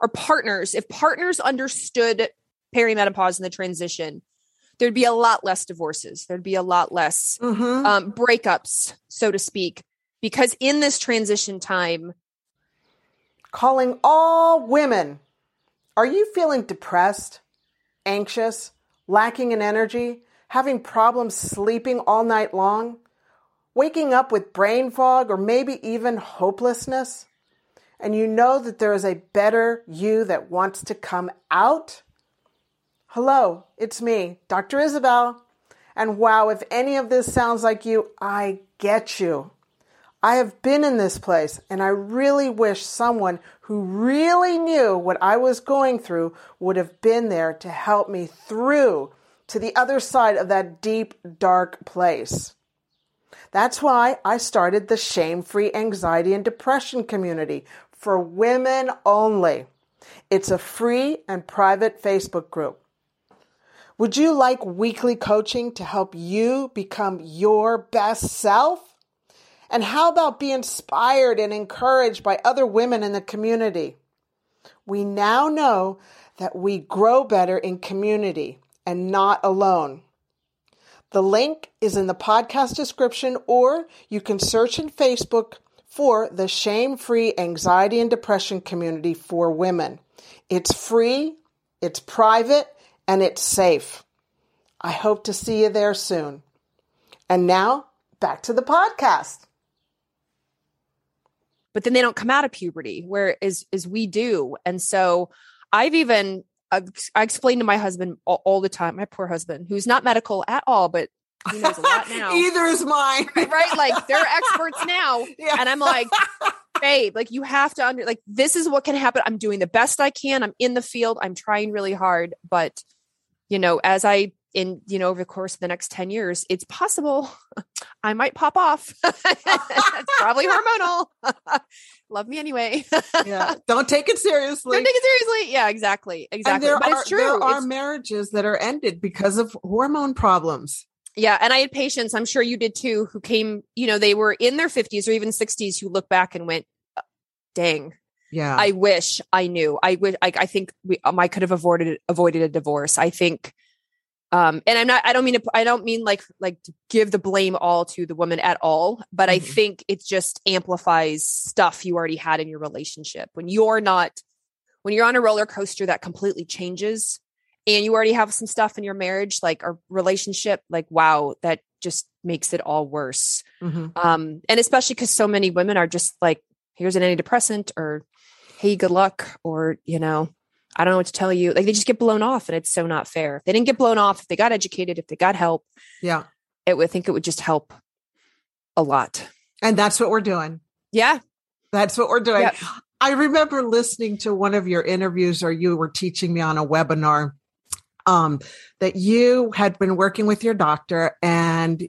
[0.00, 2.28] or partners, if partners understood
[2.74, 4.22] perimenopause and the transition,
[4.78, 6.24] there'd be a lot less divorces.
[6.26, 7.86] There'd be a lot less mm-hmm.
[7.86, 9.82] um, breakups, so to speak,
[10.22, 12.14] because in this transition time."
[13.52, 15.20] Calling all women.
[15.96, 17.40] Are you feeling depressed,
[18.04, 18.72] anxious,
[19.06, 22.96] lacking in energy, having problems sleeping all night long,
[23.74, 27.26] waking up with brain fog, or maybe even hopelessness?
[28.00, 32.02] And you know that there is a better you that wants to come out?
[33.06, 34.80] Hello, it's me, Dr.
[34.80, 35.40] Isabel.
[35.94, 39.50] And wow, if any of this sounds like you, I get you.
[40.22, 45.18] I have been in this place and I really wish someone who really knew what
[45.20, 49.12] I was going through would have been there to help me through
[49.48, 52.54] to the other side of that deep, dark place.
[53.50, 59.66] That's why I started the Shame Free Anxiety and Depression community for women only.
[60.30, 62.80] It's a free and private Facebook group.
[63.98, 68.91] Would you like weekly coaching to help you become your best self?
[69.72, 73.96] And how about be inspired and encouraged by other women in the community?
[74.84, 75.98] We now know
[76.36, 80.02] that we grow better in community and not alone.
[81.12, 85.54] The link is in the podcast description, or you can search in Facebook
[85.86, 90.00] for the Shame Free Anxiety and Depression Community for Women.
[90.50, 91.36] It's free,
[91.80, 92.66] it's private,
[93.08, 94.04] and it's safe.
[94.82, 96.42] I hope to see you there soon.
[97.30, 97.86] And now,
[98.20, 99.46] back to the podcast
[101.74, 104.56] but then they don't come out of puberty whereas as we do.
[104.64, 105.30] And so
[105.72, 106.82] i've even i
[107.16, 110.62] explain to my husband all, all, the time my poor husband who's not medical at
[110.66, 111.08] all but
[111.50, 112.32] he knows a lot now.
[112.32, 113.26] Either is mine.
[113.34, 115.56] Right like they're experts now yeah.
[115.58, 116.08] and i'm like
[116.80, 119.22] babe like you have to under like this is what can happen.
[119.24, 120.42] I'm doing the best i can.
[120.42, 121.18] I'm in the field.
[121.20, 122.82] I'm trying really hard but
[123.48, 126.44] you know as i in you know over the course of the next 10 years
[126.50, 127.30] it's possible
[128.02, 131.06] i might pop off it's probably hormonal
[132.10, 132.84] love me anyway.
[133.24, 133.54] yeah.
[133.66, 134.76] Don't take it seriously.
[134.76, 135.52] Don't take it seriously.
[135.54, 136.28] Yeah, exactly.
[136.30, 136.68] Exactly.
[136.78, 137.18] But are, it's true.
[137.18, 140.86] There are It's- marriages that are ended because of hormone problems.
[141.16, 141.38] yeah.
[141.40, 144.34] And I had patients, I'm sure you did too, who came, you know, they were
[144.34, 146.66] in their 50s or even 60s who look back and went,
[146.98, 147.02] "Uh,
[147.54, 147.94] dang,
[148.30, 148.54] Yeah.
[148.58, 149.78] I wish I knew.
[149.82, 150.16] I would.
[150.20, 150.98] I, I think we.
[151.04, 152.98] Um, I could have avoided avoided a divorce.
[152.98, 153.54] I think.
[154.32, 155.02] Um, and I'm not.
[155.04, 155.34] I don't mean.
[155.34, 158.58] To, I don't mean like like to give the blame all to the woman at
[158.62, 159.02] all.
[159.12, 159.54] But I Mhm.
[159.54, 164.20] think it just amplifies stuff you already had in your relationship when you're not.
[164.82, 167.20] When you're on a roller coaster that completely changes,
[167.68, 171.60] and you already have some stuff in your marriage, like a relationship, like wow, that
[171.80, 173.90] just makes it all worse Mhm.
[173.96, 176.40] um and especially because so many women are just like
[176.76, 178.04] here's an antidepressant or
[178.58, 180.28] hey good luck or you know
[180.76, 182.72] i don't know what to tell you like they just get blown off and it's
[182.72, 185.16] so not fair if they didn't get blown off if they got educated if they
[185.16, 185.64] got help
[186.02, 186.24] Yeah.
[186.66, 187.72] it would I think it would just help
[188.76, 189.28] a lot
[189.60, 190.60] And that's what we're doing.
[190.92, 191.18] yeah
[191.72, 192.42] That's what we're doing.
[192.42, 192.56] Yep.
[193.00, 196.64] I remember listening to one of your interviews or you were teaching me on a
[196.66, 197.32] webinar
[198.06, 198.38] um,
[198.80, 201.88] that you had been working with your doctor and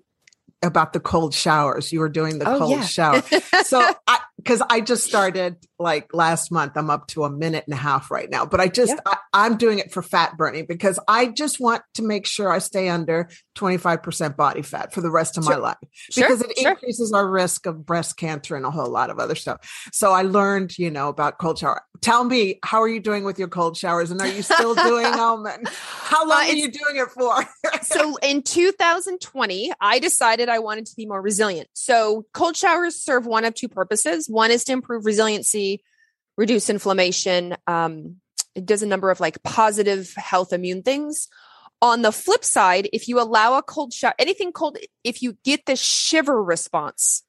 [0.63, 1.91] about the cold showers.
[1.91, 2.83] You were doing the Oh, cold yeah.
[2.85, 3.21] shower.
[3.65, 6.73] So I because I just started like last month.
[6.75, 8.99] I'm up to a minute and a half right now, but I just Yeah.
[9.05, 12.59] I, I'm doing it for fat burning because I just want to make sure I
[12.59, 15.61] stay under 25% body fat for the rest of my Sure.
[15.61, 15.77] life
[16.11, 16.71] Sure, because it sure.
[16.71, 19.57] increases our risk of breast cancer and a whole lot of other stuff.
[19.91, 21.81] So I learned, you know, about cold shower.
[22.01, 24.11] Tell me, how are you doing with your cold showers?
[24.11, 25.45] And are you still doing them?
[25.45, 27.43] And how long Uh, are you doing it for?
[27.81, 33.25] so in 2020 i decided i wanted to be more resilient so cold showers serve
[33.25, 35.83] one of two purposes one is to improve resiliency
[36.35, 38.17] reduce inflammation um,
[38.55, 41.27] it does a number of like positive health immune things.
[41.81, 45.65] On the flip side if you allow a cold shower anything cold if you get
[45.65, 47.23] the shiver response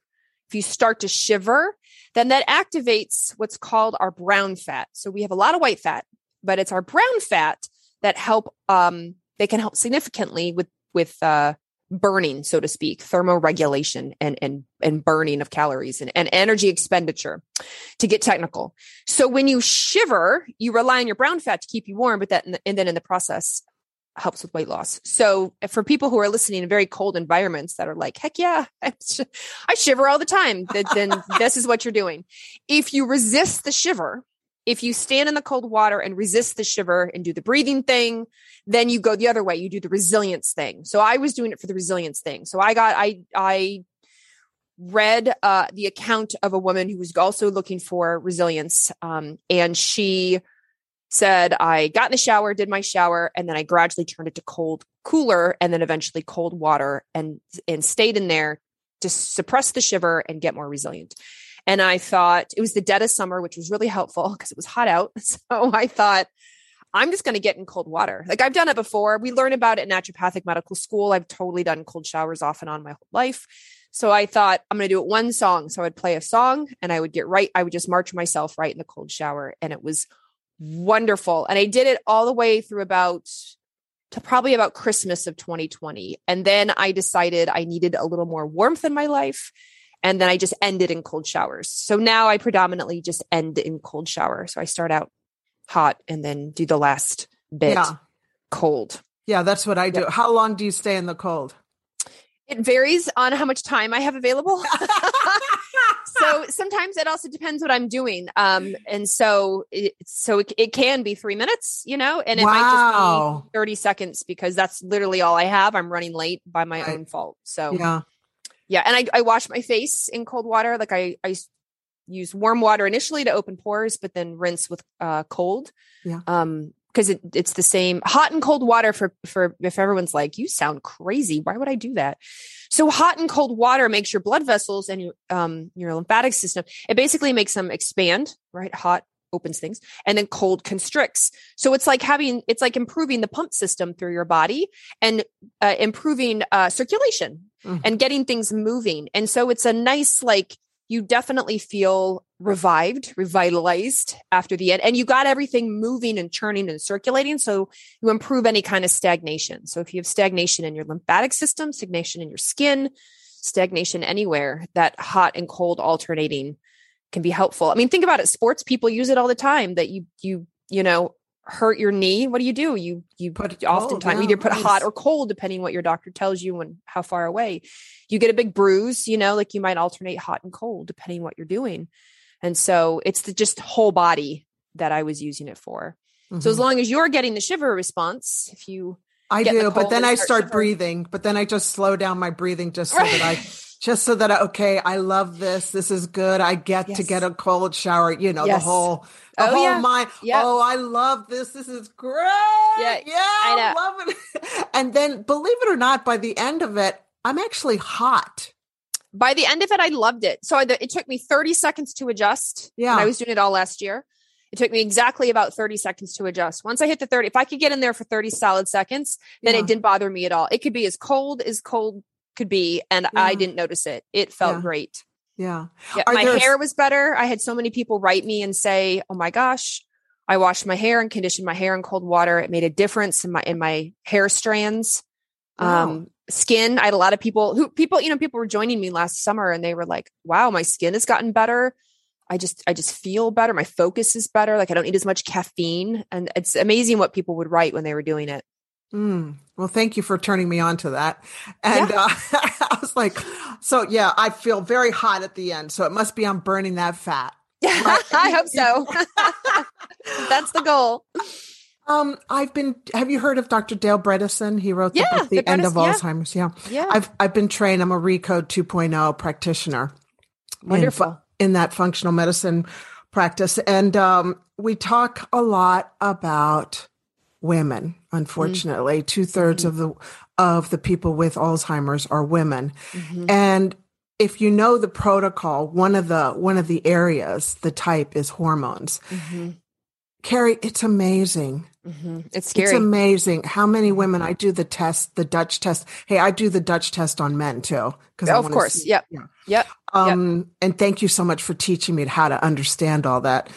[0.49, 1.77] if you start to shiver
[2.15, 4.87] then that activates what's called our brown fat.
[4.93, 6.05] So we have a lot of white fat
[6.45, 7.67] but it's our brown fat
[8.03, 11.55] that help um, they can help significantly with with uh,
[12.01, 17.43] burning, so to speak, thermoregulation and and and burning of calories and, and energy expenditure
[17.99, 18.75] to get technical.
[19.07, 22.29] So when you shiver, you rely on your brown fat to keep you warm, but
[22.31, 23.63] that and then in the process
[24.17, 25.01] helps with weight loss.
[25.05, 28.67] So for people who are listening in very cold environments that are like, heck yeah,
[28.83, 29.21] I sh-
[29.69, 32.25] I shiver all the time, then this is what you're doing.
[32.69, 34.23] If you resist the shiver,
[34.67, 37.83] if you stand in the cold water and resist the shiver and do the breathing
[37.83, 38.27] thing,
[38.67, 39.57] then you go the other way.
[39.57, 40.85] You do the resilience thing.
[40.85, 42.47] So I was doing it for the resilience thing.
[42.47, 43.85] So I got, I, I
[44.79, 48.91] read uh, the account of a woman who was also looking for resilience.
[49.03, 50.41] Um, and she
[51.11, 54.35] said, I got in the shower, did my shower, and then I gradually turned it
[54.37, 58.61] to cold, cooler, and then eventually cold water and, and stayed in there
[59.03, 61.15] to suppress the shiver and get more resilient.
[61.67, 64.57] And I thought it was the dead of summer, which was really helpful because it
[64.57, 65.13] was hot out.
[65.21, 66.27] So I thought,
[66.93, 68.25] I'm just going to get in cold water.
[68.29, 69.19] Like I've done it before.
[69.19, 71.13] We learn about it in naturopathic medical school.
[71.13, 73.47] I've totally done cold showers off and on my whole life.
[73.91, 75.69] So I thought I'm going to do it one song.
[75.69, 77.51] So I would play a song and I would get right.
[77.55, 79.55] I would just march myself right in the cold shower.
[79.61, 80.07] And it was
[80.61, 81.47] wonderful.
[81.47, 83.29] And I did it all the way through about
[84.13, 86.21] to probably about Christmas of 2020.
[86.29, 89.51] And then I decided I needed a little more warmth in my life.
[90.05, 91.71] And then I just ended in cold showers.
[91.71, 94.47] So now I predominantly just end in cold shower.
[94.47, 95.11] So I start out
[95.69, 97.95] hot and then do the last bit Yeah.
[98.51, 99.03] cold.
[99.27, 100.05] Yeah, that's what I do.
[100.09, 101.55] How long do you stay in the cold?
[102.47, 104.63] It varies on how much time I have available.
[106.07, 108.29] so sometimes it also depends what I'm doing.
[108.37, 112.45] Um, and so it, so it, it can be three minutes, you know, and it
[112.45, 112.85] might just
[113.45, 115.75] be 30 seconds because that's literally all I have.
[115.75, 116.91] I'm running late by my Right.
[116.99, 117.39] own fault.
[117.45, 118.03] So yeah.
[118.69, 118.83] Yeah.
[118.85, 120.79] And I, I wash my face in cold water.
[120.79, 121.35] Like i i
[122.07, 125.71] use warm water initially to open pores, but then rinse with uh, cold.
[126.05, 126.21] Yeah.
[126.27, 130.39] Um, because it, it's the same hot and cold water for for if everyone's like
[130.39, 132.19] you sound crazy why would i do that
[132.71, 136.65] so hot and cold water makes your blood vessels and your um your lymphatic system
[136.89, 139.03] it basically makes them expand right hot
[139.35, 141.31] opens things and then cold constricts.
[141.57, 144.69] So it's like having it's like improving the pump system through your body
[145.03, 145.25] and
[145.61, 147.81] uh, improving uh, circulation Mhm.
[147.85, 149.09] and getting things moving.
[149.15, 150.57] And so it's a nice like
[150.89, 156.69] you definitely feel revived revitalized after the end and you got everything moving and churning
[156.69, 157.71] and circulating so
[158.03, 159.67] you improve any kind of stagnation.
[159.67, 162.91] So if you have stagnation in your lymphatic system stagnation in your skin
[163.41, 166.57] stagnation anywhere that hot and cold alternating
[167.13, 167.71] can be helpful.
[167.71, 168.29] I mean think about it.
[168.29, 172.27] Sports people use it all the time that you you you know hurt your knee.
[172.27, 172.75] What do you do?
[172.75, 176.11] You you Put it oftentimes cold, either put hot or cold depending what your doctor
[176.11, 177.63] tells you and how far away.
[178.09, 181.23] You get a big bruise you know like you might alternate hot and cold depending
[181.23, 181.89] what you're doing.
[182.43, 185.97] And so it's the just whole body that I was using it for.
[186.31, 186.41] Mm-hmm.
[186.41, 188.99] So as long as you're getting the shiver response, if you
[189.31, 192.31] I do, but then I start, start breathing, but then I just slow down my
[192.31, 193.35] breathing just so that I
[193.85, 195.71] just so that okay, I love this.
[195.71, 196.41] This is good.
[196.41, 196.97] I get yes.
[196.97, 198.63] to get a cold shower, you know, yes.
[198.63, 199.79] the whole the oh, whole yeah.
[199.79, 200.09] mind.
[200.23, 200.43] Yep.
[200.43, 201.51] Oh, I love this.
[201.51, 202.25] This is great.
[202.79, 204.69] Yeah, yeah I, I love it.
[204.73, 208.53] And then believe it or not, by the end of it, I'm actually hot.
[209.13, 210.39] By the end of it, I loved it.
[210.43, 212.73] So it took me 30 seconds to adjust.
[212.79, 212.97] Yeah.
[212.97, 214.07] I was doing it all last year.
[214.51, 216.65] It took me exactly about 30 seconds to adjust.
[216.65, 219.19] Once I hit the 30, if I could get in there for 30 solid seconds,
[219.43, 219.61] then yeah.
[219.61, 220.49] it didn't bother me at all.
[220.51, 222.03] It could be as cold as cold
[222.37, 223.23] could be, and yeah.
[223.23, 224.05] I didn't notice it.
[224.13, 224.61] It felt yeah.
[224.63, 225.05] great.
[225.37, 225.67] Yeah.
[225.97, 226.39] yeah my there...
[226.39, 227.15] hair was better.
[227.17, 229.85] I had so many people write me and say, "Oh my gosh,
[230.29, 232.39] I washed my hair and conditioned my hair in cold water.
[232.39, 235.03] It made a difference in my in my hair strands."
[235.59, 235.85] Wow.
[235.85, 236.79] Um, skin.
[236.79, 239.23] I had a lot of people who people, you know, people were joining me last
[239.23, 241.75] summer and they were like, "Wow, my skin has gotten better."
[242.29, 243.53] I just I just feel better.
[243.53, 244.57] My focus is better.
[244.57, 246.05] Like I don't need as much caffeine.
[246.11, 248.45] And it's amazing what people would write when they were doing it.
[248.95, 249.35] Mm.
[249.57, 251.23] Well, thank you for turning me on to that.
[251.63, 252.05] And yeah.
[252.05, 253.19] uh, I was like,
[253.61, 255.73] so yeah, I feel very hot at the end.
[255.73, 257.35] So it must be I'm burning that fat.
[257.63, 258.03] Right?
[258.13, 258.87] I hope so.
[260.29, 261.05] That's the goal.
[261.87, 262.77] Um, I've been.
[262.95, 263.75] Have you heard of Dr.
[263.75, 264.59] Dale Bredesen?
[264.59, 265.93] He wrote the yeah, book, The, the End of yeah.
[265.93, 266.35] Alzheimer's.
[266.35, 266.87] Yeah, yeah.
[266.91, 267.83] I've I've been trained.
[267.83, 269.93] I'm a Recode 2.0 practitioner.
[270.63, 272.65] Wonderful in that functional medicine
[273.11, 273.59] practice.
[273.59, 276.89] And um, we talk a lot about
[277.45, 277.95] women.
[278.11, 279.07] Unfortunately, mm-hmm.
[279.07, 279.69] two thirds mm-hmm.
[279.69, 279.95] of the
[280.37, 283.27] of the people with Alzheimer's are women, mm-hmm.
[283.29, 283.77] and
[284.19, 288.31] if you know the protocol, one of the one of the areas, the type is
[288.31, 289.01] hormones.
[289.11, 289.51] Mm-hmm.
[290.23, 291.67] Carrie, it's amazing.
[291.87, 292.21] Mm-hmm.
[292.33, 292.71] It's scary.
[292.71, 295.87] It's amazing how many women I do the test, the Dutch test.
[296.07, 297.93] Hey, I do the Dutch test on men too.
[298.17, 299.67] Because oh, of course, see, yep, yeah, yep.
[299.93, 300.47] Um, yep.
[300.63, 303.51] and thank you so much for teaching me how to understand all that.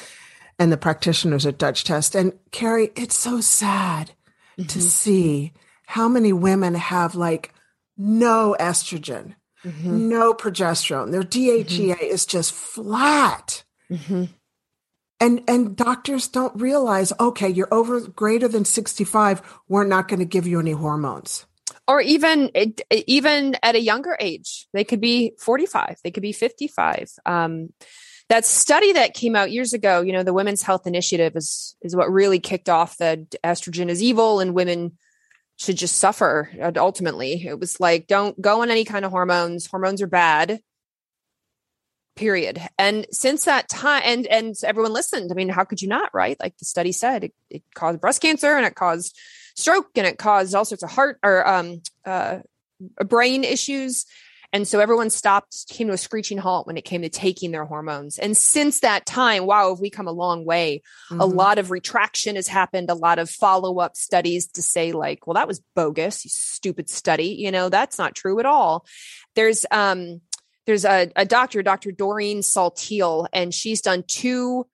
[0.60, 2.15] And the practitioners at Dutch test.
[2.15, 4.12] And Carrie, it's so sad
[4.58, 4.67] mm-hmm.
[4.67, 5.54] to see
[5.86, 7.54] how many women have like
[7.98, 10.10] no estrogen, mm-hmm.
[10.10, 11.12] no progesterone.
[11.12, 12.04] Their DHEA mm-hmm.
[12.04, 13.63] is just flat.
[13.91, 14.26] Mm-hmm
[15.20, 20.26] and and doctors don't realize okay you're over greater than 65 we're not going to
[20.26, 21.46] give you any hormones
[21.88, 22.52] or even
[22.89, 27.70] even at a younger age they could be 45 they could be 55 um,
[28.29, 31.95] that study that came out years ago you know the women's health initiative is is
[31.95, 34.97] what really kicked off the estrogen is evil and women
[35.57, 37.45] should just suffer ultimately.
[37.45, 39.65] It was like don't go on any kind of hormones.
[39.65, 40.59] Hormones are bad.
[42.15, 42.61] Period.
[42.77, 45.31] And since that time and and everyone listened.
[45.31, 46.37] I mean how could you not right?
[46.39, 49.17] Like the study said it, it caused breast cancer and it caused
[49.55, 52.39] stroke and it caused all sorts of heart or um uh
[53.05, 54.05] brain issues
[54.58, 57.65] and so everyone stopped came to a screeching halt when it came to taking their
[57.65, 61.22] hormones and since that time wow have we come a long way mm-hmm.
[61.22, 65.36] a lot of retraction has happened a lot of follow-up studies to say like well
[65.36, 68.84] that was bogus you stupid study you know that's not true at all
[69.36, 70.20] there's um
[70.65, 71.93] there's a, a doctor, Dr.
[71.93, 74.67] Doreen Saltiel, and she's done two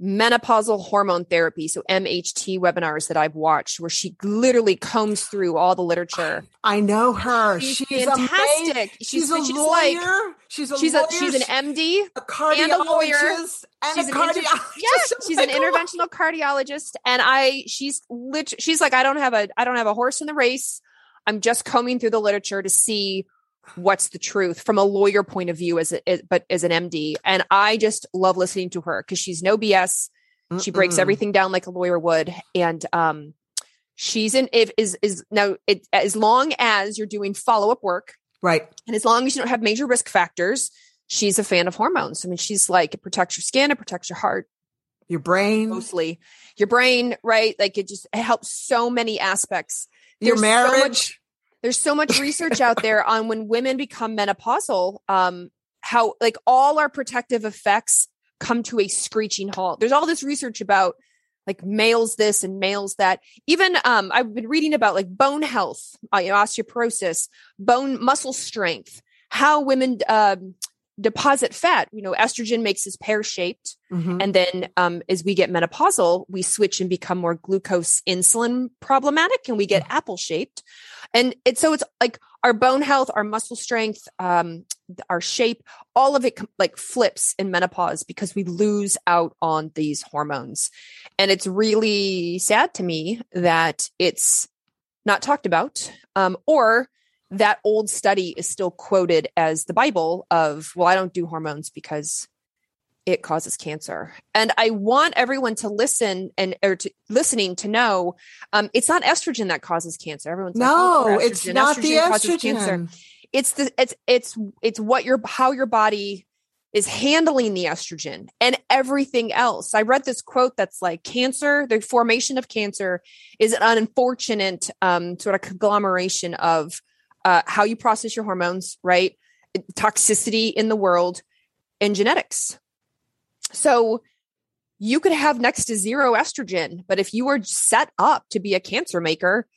[0.00, 5.74] menopausal hormone therapy, so MHT webinars that I've watched, where she literally combs through all
[5.74, 6.44] the literature.
[6.64, 7.60] I know her.
[7.60, 8.92] She's, she's fantastic.
[8.98, 10.00] She's, she's, a she's lawyer.
[10.00, 10.94] Like, she's a she's.
[10.94, 13.14] A, she's an MD, a cardiologist, and a lawyer.
[13.16, 13.48] And
[13.94, 14.36] she's a cardiologist.
[14.36, 17.64] Inter- yeah, she's an interventional cardiologist, and I.
[17.66, 18.60] She's lit.
[18.60, 19.48] She's like, I don't have a.
[19.56, 20.80] I don't have a horse in the race.
[21.26, 23.26] I'm just combing through the literature to see
[23.74, 27.16] what's the truth from a lawyer point of view as a, but as an MD.
[27.24, 30.08] And I just love listening to her because she's no BS.
[30.52, 30.62] Mm-mm.
[30.62, 32.34] She breaks everything down like a lawyer would.
[32.54, 33.34] And um
[33.94, 38.14] she's in if is is now it as long as you're doing follow-up work.
[38.42, 38.68] Right.
[38.86, 40.70] And as long as you don't have major risk factors,
[41.08, 42.24] she's a fan of hormones.
[42.24, 44.48] I mean, she's like it protects your skin, it protects your heart,
[45.08, 46.20] your brain, mostly
[46.56, 47.54] your brain, right?
[47.58, 49.88] Like it just it helps so many aspects.
[50.20, 51.08] Your marriage.
[51.08, 51.14] So
[51.62, 56.78] there's so much research out there on when women become menopausal, um, how like all
[56.78, 58.08] our protective effects
[58.40, 59.80] come to a screeching halt.
[59.80, 60.96] There's all this research about
[61.46, 63.20] like males this and males that.
[63.46, 67.28] Even um, I've been reading about like bone health, uh, you know, osteoporosis,
[67.58, 70.54] bone muscle strength, how women um,
[71.00, 71.88] deposit fat.
[71.92, 73.76] You know, estrogen makes us pear shaped.
[73.92, 74.18] Mm-hmm.
[74.20, 79.48] And then um, as we get menopausal, we switch and become more glucose insulin problematic
[79.48, 79.92] and we get mm-hmm.
[79.92, 80.62] apple shaped.
[81.14, 84.64] And it's so it's like our bone health, our muscle strength, um,
[85.10, 85.62] our shape,
[85.94, 90.70] all of it like flips in menopause because we lose out on these hormones.
[91.18, 94.48] And it's really sad to me that it's
[95.04, 96.88] not talked about um, or
[97.30, 101.70] that old study is still quoted as the Bible of, well, I don't do hormones
[101.70, 102.28] because
[103.04, 104.12] it causes cancer.
[104.34, 108.16] And I want everyone to listen and or to listening to know
[108.52, 110.30] um, it's not estrogen that causes cancer.
[110.30, 112.40] Everyone's no, like, oh, it's not estrogen the estrogen.
[112.40, 112.88] cancer.
[113.32, 116.26] It's the it's it's it's what your how your body
[116.72, 119.72] is handling the estrogen and everything else.
[119.72, 123.02] I read this quote that's like cancer, the formation of cancer
[123.38, 126.82] is an unfortunate um, sort of conglomeration of
[127.26, 129.18] uh, how you process your hormones, right?
[129.74, 131.22] Toxicity in the world
[131.80, 132.56] and genetics.
[133.50, 134.02] So
[134.78, 138.54] you could have next to zero estrogen, but if you are set up to be
[138.54, 139.48] a cancer maker,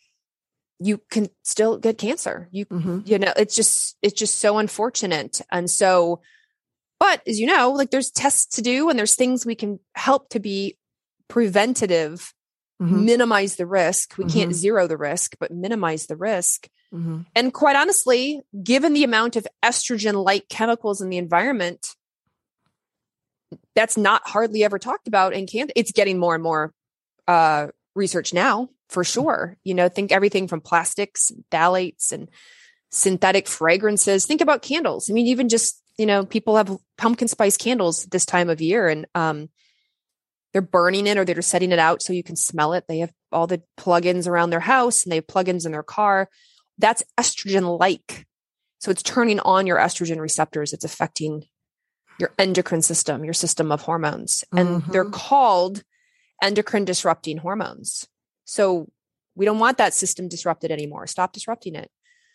[0.80, 2.48] you can still get cancer.
[2.52, 3.02] You mm-hmm.
[3.06, 5.40] you know, it's just it's just so unfortunate.
[5.52, 6.22] And so
[7.00, 10.30] but as you know, like there's tests to do and there's things we can help
[10.30, 10.76] to be
[11.28, 12.34] preventative,
[12.82, 13.06] mm-hmm.
[13.06, 14.18] minimize the risk.
[14.18, 14.38] We mm-hmm.
[14.38, 16.70] can't zero the risk, but minimize the risk.
[16.94, 17.22] Mm-hmm.
[17.36, 21.96] And quite honestly, given the amount of estrogen like chemicals in the environment,
[23.76, 25.74] that's not hardly ever talked about in Canada.
[25.76, 26.74] It's getting more and more
[27.28, 29.58] uh, research now for sure.
[29.64, 32.30] You know, think everything from plastics, phthalates, and
[32.92, 34.26] synthetic fragrances.
[34.26, 35.10] Think about candles.
[35.10, 38.88] I mean, even just you know, people have pumpkin spice candles this time of year
[38.88, 39.50] and um,
[40.54, 42.86] they're burning it or they're just setting it out so you can smell it.
[42.88, 46.30] They have all the plugins around their house and they have plugins in their car.
[46.78, 48.26] That's estrogen like.
[48.80, 50.74] So it's turning on your estrogen receptors.
[50.74, 51.46] It's affecting
[52.20, 54.44] your endocrine system, your system of hormones.
[54.52, 54.92] And mm-hmm.
[54.92, 55.84] they're called
[56.42, 58.08] endocrine disrupting hormones.
[58.46, 58.88] So
[59.36, 61.08] we don't want that system disrupted anymore.
[61.08, 61.90] Stop disrupting it.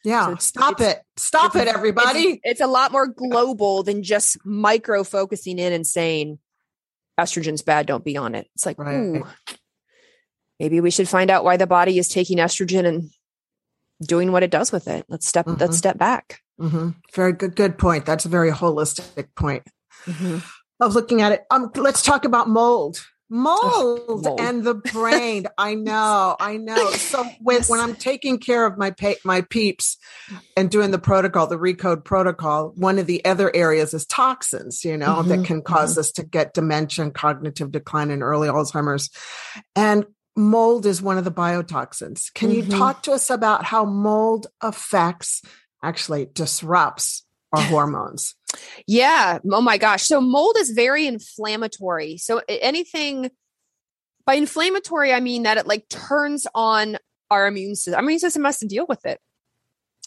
[0.05, 1.01] Yeah, so stop it.
[1.17, 2.21] Stop it, everybody.
[2.21, 6.39] It's, it's, a lot more global than just micro focusing in and saying
[7.19, 8.49] estrogen's bad, don't be on it.
[8.55, 8.95] It's like, right.
[8.95, 9.27] ooh,
[10.59, 13.11] maybe we should find out why the body is taking estrogen and
[14.03, 15.05] doing what it does with it.
[15.09, 15.61] Let's step mm-hmm.
[15.61, 16.41] let's step back.
[16.61, 16.91] Mm-hmm.
[17.15, 18.07] Very good good point.
[18.07, 19.65] That's a very holistic point.
[20.07, 20.39] Mm-hmm.
[20.81, 21.43] I was looking at it.
[21.51, 24.41] Um, let's talk about mold mold, mold.
[24.41, 25.47] and the brain.
[25.59, 26.91] I know, I know.
[26.91, 27.71] So when, yes.
[27.71, 28.95] when I'm taking care of my
[29.25, 29.97] my peeps
[30.57, 34.97] and doing the protocol, the recode protocol, one of the other areas is toxins, you
[34.97, 35.29] know, mm-hmm.
[35.29, 36.01] that can because mm-hmm.
[36.01, 39.11] us to get dementia, cognitive decline, and early Alzheimer's.
[39.75, 40.07] And
[40.37, 42.33] mold is one of the biotoxins.
[42.35, 42.71] Can mm-hmm.
[42.71, 45.43] you talk to us about how mold affects,
[45.83, 47.24] actually disrupts
[47.55, 48.35] our hormones?
[48.87, 49.39] Yeah.
[49.51, 50.05] Oh my gosh.
[50.05, 52.19] So mold is very inflammatory.
[52.19, 53.31] So anything
[54.27, 56.99] by inflammatory, I mean that it like turns on
[57.31, 57.95] our immune system.
[57.95, 59.21] Our immune system has to deal with it.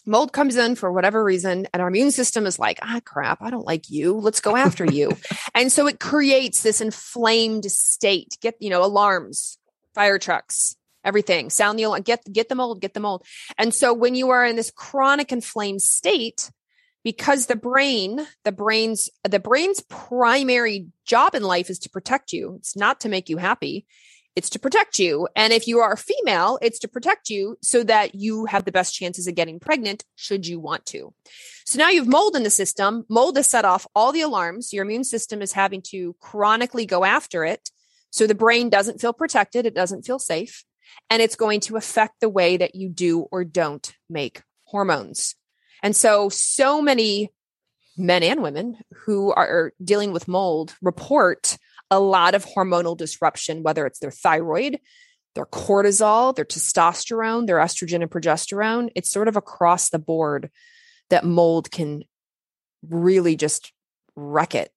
[0.06, 3.50] Mold comes in for whatever reason, and our immune system is like, ah, crap, I
[3.50, 4.14] don't like you.
[4.14, 5.10] Let's go after you.
[5.54, 8.38] and so it creates this inflamed state.
[8.40, 9.58] Get, you know, alarms,
[9.94, 11.50] fire trucks, everything.
[11.50, 13.24] Sound the alarm, get get the mold, get the mold.
[13.58, 16.50] And so when you are in this chronic inflamed state,
[17.08, 22.56] because the brain the brain's the brain's primary job in life is to protect you.
[22.58, 23.86] It's not to make you happy.
[24.36, 25.26] It's to protect you.
[25.34, 28.94] And if you are female it's to protect you so that you have the best
[28.94, 31.14] chances of getting pregnant should you want to.
[31.64, 33.06] So now you've mold in the system.
[33.08, 34.74] Mold has set off all the alarms.
[34.74, 37.70] Your immune system is having to chronically go after it.
[38.10, 39.64] So the brain doesn't feel protected.
[39.64, 40.62] It doesn't feel safe.
[41.08, 45.37] And it's going to affect the way that you do or don't make hormones
[45.82, 47.30] and so, so many
[47.96, 51.58] men and women who are dealing with mold report
[51.90, 54.78] a lot of hormonal disruption, whether it's their thyroid,
[55.34, 58.90] their cortisol, their testosterone, their estrogen and progesterone.
[58.94, 60.50] It's sort of across the board
[61.10, 62.02] that mold can
[62.88, 63.72] really just
[64.14, 64.70] wreck it.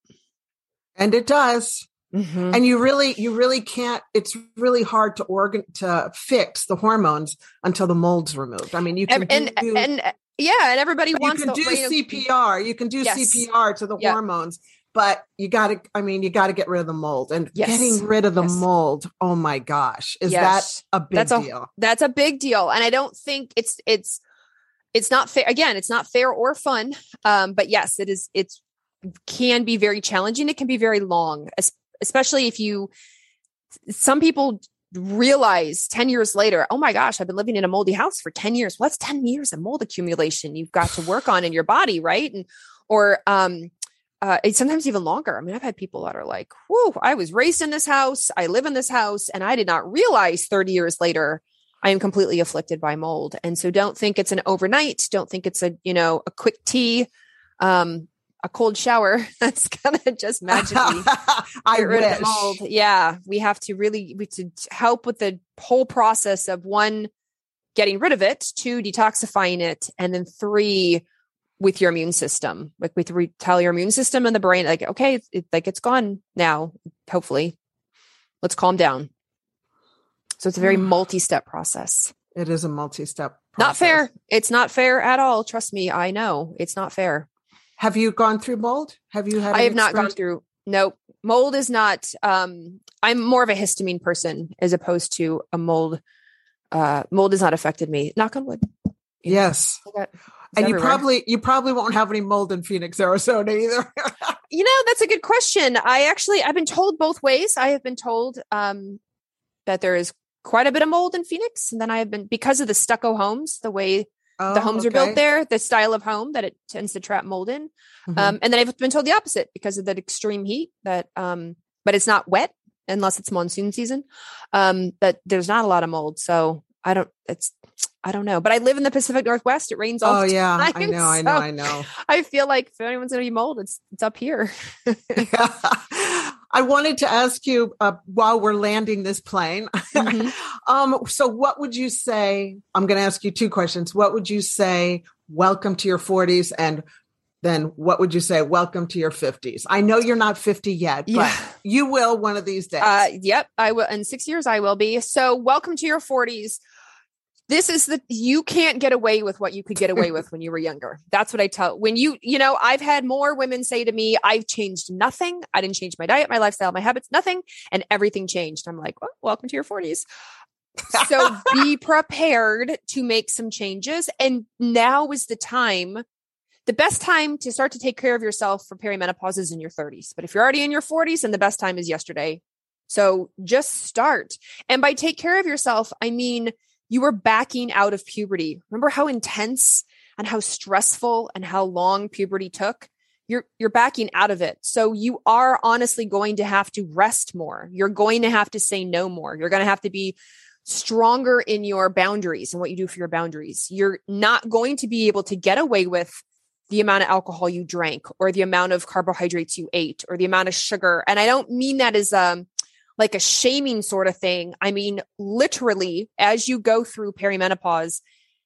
[0.95, 1.88] And it does.
[2.14, 2.56] Mm-hmm.
[2.56, 7.38] And you really, you really can't, it's really hard to organ to fix the hormones
[7.64, 8.76] until the mold's removed.
[8.76, 11.65] I mean, you can and, do, and, and yeah, and everybody wants you can do
[11.65, 12.65] CPR.
[12.65, 13.17] You can do yes.
[13.17, 14.13] CPR to the yep.
[14.13, 14.59] hormones,
[14.93, 15.82] but you got to.
[15.93, 17.32] I mean, you got to get rid of the mold.
[17.32, 17.69] And yes.
[17.69, 18.55] getting rid of the yes.
[18.55, 21.57] mold, oh my gosh, is that a big that's deal?
[21.57, 24.21] A, that's a big deal, and I don't think it's it's
[24.93, 25.45] it's not fair.
[25.47, 26.93] Again, it's not fair or fun.
[27.23, 28.29] Um, but yes, it is.
[28.34, 28.61] It's
[29.25, 30.49] can be very challenging.
[30.49, 31.49] It can be very long,
[32.01, 32.89] especially if you.
[33.89, 34.59] Some people
[34.94, 38.32] realize 10 years later, oh my gosh, I've been living in a moldy house for
[38.32, 38.76] 10 years.
[38.78, 42.34] What's 10 years of mold accumulation you've got to work on in your body, right?
[42.34, 42.46] And
[42.89, 43.72] or um
[44.22, 45.36] uh, it's sometimes even longer.
[45.36, 48.30] I mean, I've had people that are like, whoa, I was raised in this house,
[48.38, 51.42] I live in this house, and I did not realize 30 years later
[51.84, 53.36] I am completely afflicted by mold.
[53.44, 56.64] And so don't think it's an overnight, don't think it's a, you know, a quick
[56.66, 57.08] tea.
[57.60, 58.08] Um,
[58.44, 61.02] a cold shower that's gonna just magically
[61.66, 62.12] I get rid wish.
[62.14, 62.58] of the mold.
[62.62, 67.10] Yeah, we have to really we to help with the whole process of one
[67.76, 71.06] getting rid of it, two detoxifying it, and then three
[71.60, 74.82] with your immune system, like with re- tell your immune system and the brain, like,
[74.82, 76.74] okay, it, like it's gone now,
[77.10, 77.58] hopefully.
[78.42, 79.12] Let's calm down.
[80.39, 82.14] So it's a very multi step process.
[82.36, 84.10] It is a multi step Not fair.
[84.28, 85.44] It's not fair at all.
[85.44, 87.28] Trust me, I know it's not fair.
[87.82, 88.95] Have you gone through mold?
[89.09, 89.55] Have you had?
[89.55, 90.43] I have not gone through.
[90.67, 90.99] Nope.
[91.23, 92.13] Mold is not.
[92.21, 95.99] Um, I'm more of a histamine person as opposed to a mold.
[96.71, 98.13] Uh, mold has not affected me.
[98.15, 98.61] Knock on wood.
[99.23, 99.79] Yes.
[99.95, 100.07] and
[100.55, 100.77] everywhere.
[100.77, 103.91] you probably you probably won't have any mold in Phoenix, Arizona either.
[104.51, 105.75] you know, that's a good question.
[105.84, 107.57] I actually I've been told both ways.
[107.57, 108.99] I have been told um,
[109.65, 110.13] that there is
[110.43, 112.75] quite a bit of mold in Phoenix, and then I have been because of the
[112.75, 114.05] stucco homes, the way
[114.42, 114.88] oh, the homes okay.
[114.88, 117.70] are built there, the style of home that it tends to trap mold in.
[118.08, 118.20] Mm-hmm.
[118.20, 120.72] Um, and then I've been told the opposite because of that extreme heat.
[120.84, 122.54] That um, but it's not wet
[122.88, 124.04] unless it's monsoon season.
[124.54, 127.10] Um, that there's not a lot of mold, so I don't.
[127.30, 127.54] It's
[128.04, 129.72] I don't know, but I live in the Pacific Northwest.
[129.72, 130.22] It rains all.
[130.22, 131.84] Oh yeah, time, I know, I know, I know.
[132.10, 134.52] I feel like if anyone's going to be mold, it's it's up here.
[134.86, 135.47] yeah.
[136.54, 139.70] I wanted to ask you uh, while we're landing this plane.
[139.95, 140.30] Mm-hmm.
[140.72, 142.58] um, so, what would you say?
[142.76, 143.95] I'm going to ask you two questions.
[143.95, 145.04] What would you say?
[145.30, 146.84] Welcome to your 40s, and
[147.41, 148.41] then what would you say?
[148.41, 149.64] Welcome to your 50s.
[149.70, 151.47] I know you're not 50 yet, but yeah.
[151.64, 152.82] you will one of these days.
[152.82, 153.88] Uh, yep, I will.
[153.88, 154.99] In six years, I will be.
[154.99, 156.60] So, welcome to your 40s
[157.50, 160.42] this is the you can't get away with what you could get away with when
[160.42, 161.00] you were younger.
[161.12, 164.18] That's what i tell when you you know i've had more women say to me
[164.24, 165.42] i've changed nothing.
[165.54, 168.68] I didn't change my diet my lifestyle my habits nothing and everything changed.
[168.68, 170.06] I'm like well, welcome to your 40s
[171.08, 175.98] so be prepared to make some changes and now is the time
[176.68, 179.70] the best time to start to take care of yourself for perimenopause is in your
[179.70, 182.42] 30s but if you're already in your 40s and the best time is yesterday.
[182.88, 184.34] So just start.
[184.68, 186.52] And by take care of yourself i mean
[186.92, 188.62] you were backing out of puberty.
[188.70, 189.86] Remember how intense
[190.18, 192.89] and how stressful and how long puberty took?
[193.30, 194.58] You're you're backing out of it.
[194.60, 197.70] So you are honestly going to have to rest more.
[197.72, 199.38] You're going to have to say no more.
[199.38, 200.18] You're going to have to be
[200.66, 203.68] stronger in your boundaries and what you do for your boundaries.
[203.70, 206.12] You're not going to be able to get away with
[206.70, 210.26] the amount of alcohol you drank or the amount of carbohydrates you ate or the
[210.26, 211.06] amount of sugar.
[211.08, 212.48] And I don't mean that as um
[212.98, 214.54] like a shaming sort of thing.
[214.62, 218.02] I mean, literally, as you go through perimenopause,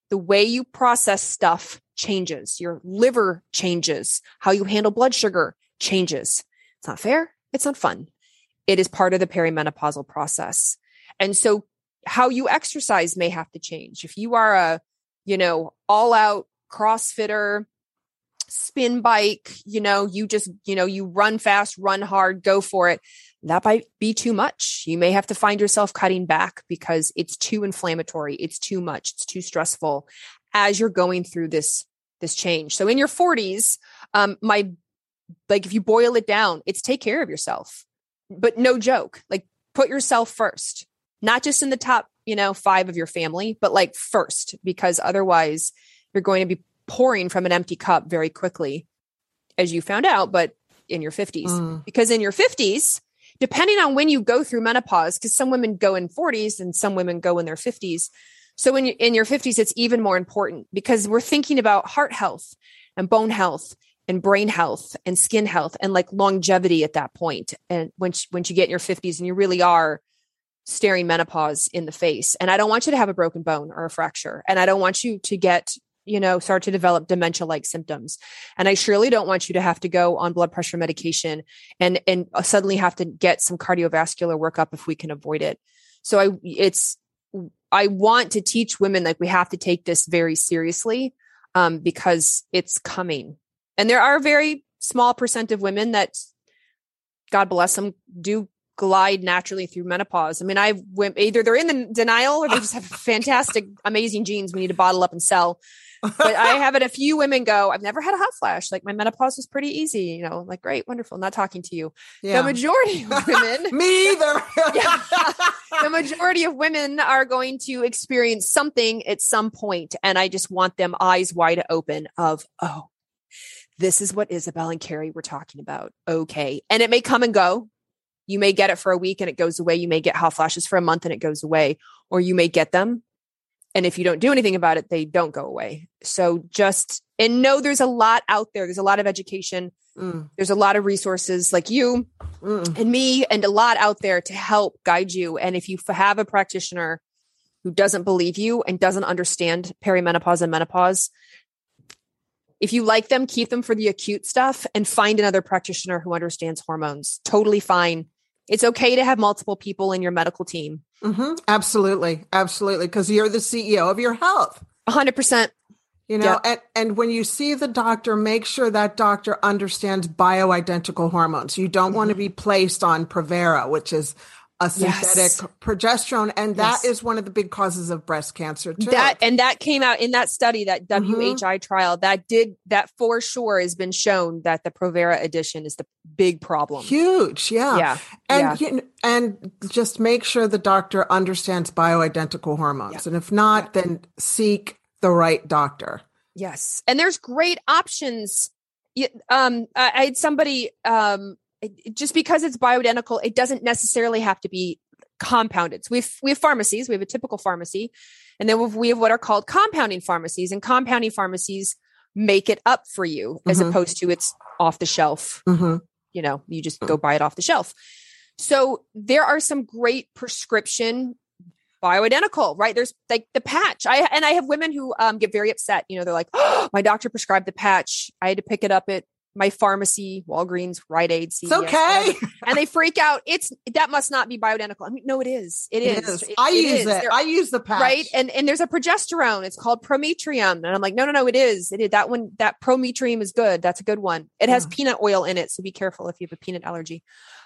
[0.09, 2.59] the way you process stuff changes.
[2.59, 4.21] Your liver changes.
[4.39, 6.43] How you handle blood sugar changes.
[6.79, 7.31] It's not fair.
[7.53, 8.07] It's not fun.
[8.67, 10.77] It is part of the perimenopausal process.
[11.19, 11.65] And so
[12.05, 14.03] how you exercise may have to change.
[14.03, 14.81] If you are a,
[15.25, 17.65] you know, all out CrossFitter,
[18.47, 22.89] spin bike, you know, you just, you know, you run fast, run hard, go for
[22.89, 23.01] it
[23.49, 24.83] that might be too much.
[24.87, 28.35] You may have to find yourself cutting back because it's too inflammatory.
[28.35, 29.13] It's too much.
[29.13, 30.07] It's too stressful
[30.53, 31.85] as you're going through this,
[32.21, 32.75] this change.
[32.75, 33.77] So in your 40s,
[34.13, 34.71] um, my,
[35.47, 37.85] like if you boil it down, it's take care of yourself,
[38.29, 40.87] but no joke, like put yourself first,
[41.21, 44.99] not just in the top, you know, five of your family, but like first, because
[45.03, 45.71] otherwise
[46.13, 48.87] you're going to be pouring from an empty cup very quickly,
[49.57, 50.55] as you found out, but
[50.89, 51.45] in your 50s.
[51.45, 51.85] Mm.
[51.85, 53.01] Because in your 50s,
[53.39, 56.95] depending on when you go through menopause, because some women go in 40s and some
[56.95, 58.09] women go in their 50s.
[58.57, 62.55] So you're in your 50s, it's even more important because we're thinking about heart health
[62.95, 63.75] and bone health
[64.07, 67.53] and brain health and skin health and like longevity at that point.
[67.69, 69.99] And once once you get in your 50s and you really are
[70.65, 72.35] staring menopause in the face.
[72.35, 74.43] And I don't want you to have a broken bone or a fracture.
[74.47, 75.75] And I don't want you to get
[76.05, 78.17] you know, start to develop dementia like symptoms.
[78.57, 81.43] And I surely don't want you to have to go on blood pressure medication
[81.79, 85.59] and, and suddenly have to get some cardiovascular workup if we can avoid it.
[86.03, 86.97] So I, it's,
[87.71, 91.13] I want to teach women like we have to take this very seriously
[91.55, 93.37] um, because it's coming.
[93.77, 96.15] And there are a very small percent of women that,
[97.31, 98.47] God bless them, do
[98.77, 100.41] glide naturally through menopause.
[100.41, 100.81] I mean, I've
[101.17, 104.73] either they're in the denial or they just have fantastic, amazing genes we need to
[104.73, 105.59] bottle up and sell
[106.17, 108.71] but I have had a few women go, I've never had a hot flash.
[108.71, 111.17] Like my menopause was pretty easy, you know, like great, wonderful.
[111.17, 111.93] Not talking to you.
[112.21, 112.41] Yeah.
[112.41, 114.43] The majority of women, me either.
[114.73, 115.01] yeah,
[115.81, 120.51] the majority of women are going to experience something at some point, and I just
[120.51, 122.07] want them eyes wide open.
[122.17, 122.89] Of oh,
[123.77, 125.93] this is what Isabel and Carrie were talking about.
[126.07, 127.69] Okay, and it may come and go.
[128.27, 129.75] You may get it for a week and it goes away.
[129.75, 131.77] You may get hot flashes for a month and it goes away,
[132.09, 133.03] or you may get them
[133.75, 135.89] and if you don't do anything about it, they don't go away.
[136.01, 138.65] So just, and know there's a lot out there.
[138.65, 139.71] There's a lot of education.
[139.97, 140.29] Mm.
[140.37, 142.07] There's a lot of resources like you
[142.41, 142.79] mm.
[142.79, 145.37] and me and a lot out there to help guide you.
[145.37, 147.01] And if you have a practitioner
[147.63, 151.11] who doesn't believe you and doesn't understand perimenopause and menopause,
[152.59, 156.13] If you like them, keep them for the acute stuff and find another practitioner who
[156.13, 157.19] understands hormones.
[157.25, 158.07] Totally fine.
[158.47, 160.81] It's okay to have multiple people in your medical team.
[161.03, 161.33] Mm-hmm.
[161.47, 162.25] Absolutely.
[162.31, 162.87] Absolutely.
[162.87, 164.63] Because you're the CEO of your health.
[164.87, 165.49] 100%.
[166.07, 166.45] You know, yep.
[166.45, 171.57] and, and when you see the doctor, make sure that doctor understands bioidentical hormones.
[171.57, 171.97] You don't mm-hmm.
[171.97, 174.13] want to be placed on Provera, which is
[174.61, 175.41] a synthetic yes.
[175.59, 176.85] progesterone and that yes.
[176.85, 178.89] is one of the big causes of breast cancer too.
[178.89, 181.57] that and that came out in that study that whi mm-hmm.
[181.57, 185.85] trial that did that for sure has been shown that the provera addition is the
[186.15, 187.97] big problem huge yeah yeah
[188.29, 188.67] and yeah.
[188.67, 193.09] You know, and just make sure the doctor understands bioidentical hormones yeah.
[193.09, 193.81] and if not yeah.
[193.81, 196.01] then seek the right doctor
[196.33, 198.51] yes and there's great options
[199.29, 201.35] um i had somebody um
[201.93, 204.79] just because it's bioidentical, it doesn't necessarily have to be
[205.19, 205.85] compounded.
[205.85, 207.91] So we have, we have pharmacies, we have a typical pharmacy,
[208.39, 211.75] and then we have what are called compounding pharmacies, and compounding pharmacies
[212.15, 213.69] make it up for you as mm-hmm.
[213.69, 215.41] opposed to it's off the shelf.
[215.47, 215.77] Mm-hmm.
[216.13, 217.73] You know, you just go buy it off the shelf.
[218.37, 221.15] So there are some great prescription
[221.83, 222.73] bioidentical, right?
[222.73, 223.85] There's like the patch.
[223.85, 225.85] I and I have women who um, get very upset.
[225.87, 228.11] You know, they're like, oh, "My doctor prescribed the patch.
[228.21, 229.03] I had to pick it up at
[229.35, 232.15] my pharmacy, Walgreens, Rite Aid, CVS, it's okay,
[232.47, 233.21] and they freak out.
[233.27, 234.87] It's that must not be bioidentical.
[234.87, 235.67] I mean, no, it is.
[235.71, 236.23] It, it is.
[236.23, 236.33] is.
[236.37, 236.87] I it use is.
[236.87, 237.05] it.
[237.11, 238.07] I use the patch, right?
[238.13, 239.43] And and there's a progesterone.
[239.43, 241.71] It's called Prometrium, and I'm like, no, no, no, it is.
[241.71, 242.31] It is that one.
[242.39, 243.61] That Prometrium is good.
[243.61, 244.29] That's a good one.
[244.39, 244.75] It has yeah.
[244.75, 247.03] peanut oil in it, so be careful if you have a peanut allergy.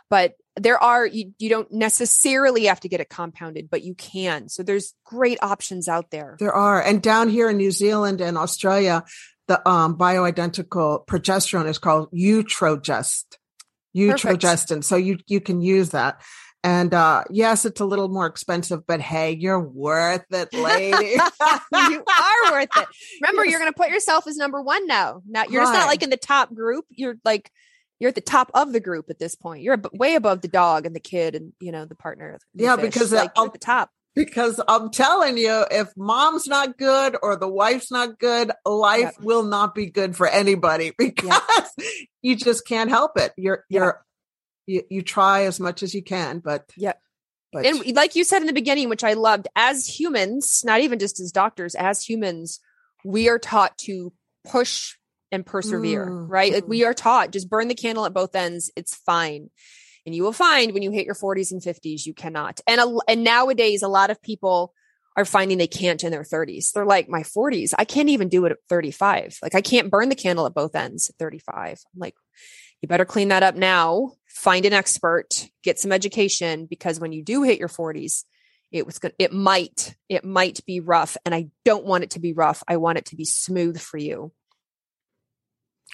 [0.10, 4.50] But there are you you don't necessarily have to get it compounded, but you can.
[4.50, 6.36] So there's great options out there.
[6.40, 9.04] There are, and down here in New Zealand and Australia,
[9.50, 13.26] the um, bioidentical progesterone is called Utrogest.
[13.98, 14.84] Utrogestan.
[14.84, 16.22] So you you can use that.
[16.64, 21.08] And uh yes, it's a little more expensive, but hey, you're worth it, lady.
[21.74, 22.88] you are worth it.
[23.22, 23.52] Remember, yes.
[23.52, 25.24] you're gonna put yourself as number one now.
[25.28, 25.72] Now you're right.
[25.72, 26.86] just not like in the top group.
[26.90, 27.52] You're like
[28.00, 29.64] you're at the top of the group at this point.
[29.64, 32.38] You're way above the dog and the kid and you know the partner.
[32.54, 32.94] The yeah, fish.
[32.94, 37.48] because like, at the top because I'm telling you, if mom's not good or the
[37.48, 41.72] wife's not good, life will not be good for anybody because
[42.22, 43.34] you just can't help it.
[43.38, 44.04] You're you're
[44.66, 46.94] you, you try as much as you can, but yeah.
[47.52, 51.00] But and like you said in the beginning, which I loved, as humans, not even
[51.00, 52.60] just as doctors, as humans,
[53.04, 54.14] we are taught to
[54.46, 54.96] push
[55.32, 56.26] and persevere, mm.
[56.30, 56.54] right?
[56.54, 58.72] Like we are taught just burn the candle at both ends.
[58.76, 59.50] It's fine.
[60.10, 62.62] And you will find when you hit your 40s and 50s, you cannot.
[62.66, 64.74] And, a, and nowadays, a lot of people
[65.16, 66.72] are finding they can't in their 30s.
[66.72, 69.38] They're like, my 40s, I can't even do it at 35.
[69.44, 71.78] Like, I can't burn the candle at both ends at 35.
[71.94, 72.16] I'm like,
[72.82, 74.14] you better clean that up now.
[74.26, 78.24] Find an expert, get some education, because when you do hit your 40s,
[78.72, 79.14] it was good.
[79.20, 81.18] It might, it might be rough.
[81.24, 82.64] And I don't want it to be rough.
[82.68, 84.32] I want it to be smooth for you.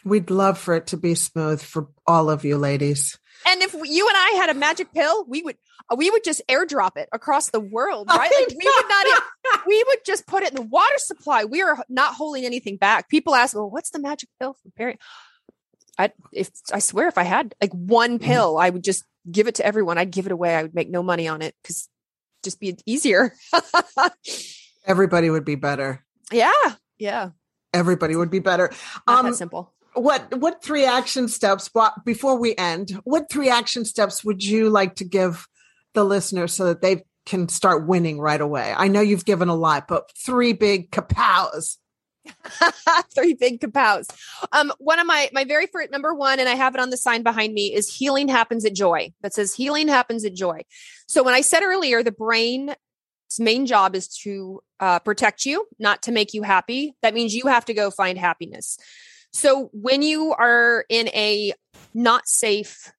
[0.05, 3.19] We'd love for it to be smooth for all of you ladies.
[3.47, 5.57] And if you and I had a magic pill, we would
[5.89, 8.19] uh, we would just airdrop it across the world, right?
[8.19, 9.23] Like we would not
[9.67, 11.45] we would just put it in the water supply.
[11.45, 13.09] We are not holding anything back.
[13.09, 14.97] People ask, "Well, what's the magic pill for period?"
[15.97, 18.25] I if I swear if I had like one mm-hmm.
[18.25, 19.97] pill, I would just give it to everyone.
[19.97, 20.55] I'd give it away.
[20.55, 21.87] I would make no money on it cuz
[22.43, 23.33] just be easier.
[24.85, 26.03] Everybody would be better.
[26.31, 26.51] Yeah.
[26.97, 27.29] Yeah.
[27.73, 28.71] Everybody would be better.
[29.07, 31.69] Not um, that simple what what three action steps
[32.03, 35.47] before we end what three action steps would you like to give
[35.93, 38.73] the listeners so that they can start winning right away?
[38.75, 41.77] I know you've given a lot but three big kapows.
[43.13, 44.07] Three big kapows.
[44.51, 46.97] Um one of my my very first number one and i have it on the
[46.97, 49.13] sign behind me is healing happens at joy.
[49.21, 50.63] That says healing happens at joy.
[51.07, 52.75] So when i said earlier the brain's
[53.37, 56.95] main job is to uh, protect you not to make you happy.
[57.03, 58.79] That means you have to go find happiness
[59.35, 61.51] so when you are in a
[61.93, 62.93] not safe,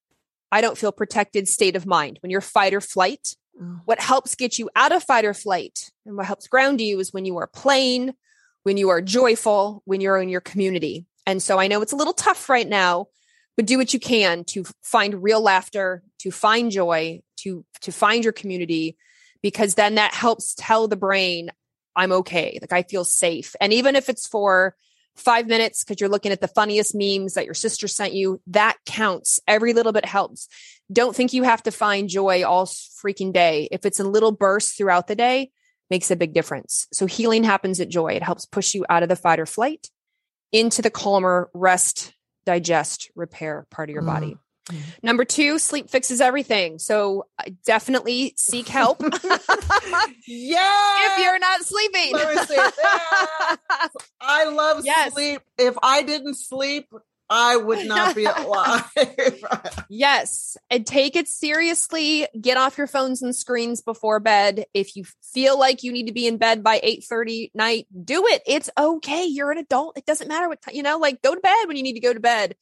[0.52, 3.80] I don't feel protected state of mind, when you're fight or flight, mm.
[3.86, 7.10] what helps get you out of fight or flight and what helps ground you is
[7.10, 8.12] when you are playing,
[8.64, 11.06] when you are joyful, when you're in your community.
[11.26, 13.06] And so I know it's a little tough right now,
[13.56, 18.24] but do what you can to find real laughter, to find joy, to to find
[18.24, 18.98] your community
[19.40, 21.50] because then that helps tell the brain
[21.96, 22.58] I'm okay.
[22.60, 23.56] Like I feel safe.
[23.58, 24.76] And even if it's for
[25.16, 28.40] five minutes because you're looking at the funniest memes that your sister sent you.
[28.48, 29.40] That counts.
[29.46, 30.48] Every little bit helps.
[30.92, 33.68] Don't think you have to find joy all freaking day.
[33.70, 35.50] If it's in little bursts throughout the day,
[35.90, 36.86] makes a big difference.
[36.92, 38.08] So healing happens at joy.
[38.08, 39.88] It helps push you out of the fight or flight
[40.52, 42.12] into the calmer rest,
[42.44, 44.06] digest, repair part of your mm.
[44.06, 44.36] body.
[44.70, 45.06] Mm-hmm.
[45.06, 46.78] Number two, sleep fixes everything.
[46.78, 47.26] So
[47.64, 49.02] definitely seek help.
[50.26, 50.92] yeah.
[51.06, 52.12] If you're not sleeping.
[54.20, 55.12] I love yes.
[55.12, 55.40] sleep.
[55.56, 56.88] If I didn't sleep,
[57.28, 58.88] I would not be alive.
[59.88, 60.56] yes.
[60.70, 62.26] And take it seriously.
[62.40, 64.64] Get off your phones and screens before bed.
[64.74, 68.26] If you feel like you need to be in bed by 8 30 night, do
[68.26, 68.42] it.
[68.46, 69.26] It's okay.
[69.26, 69.96] You're an adult.
[69.96, 72.00] It doesn't matter what time, you know, like go to bed when you need to
[72.00, 72.54] go to bed.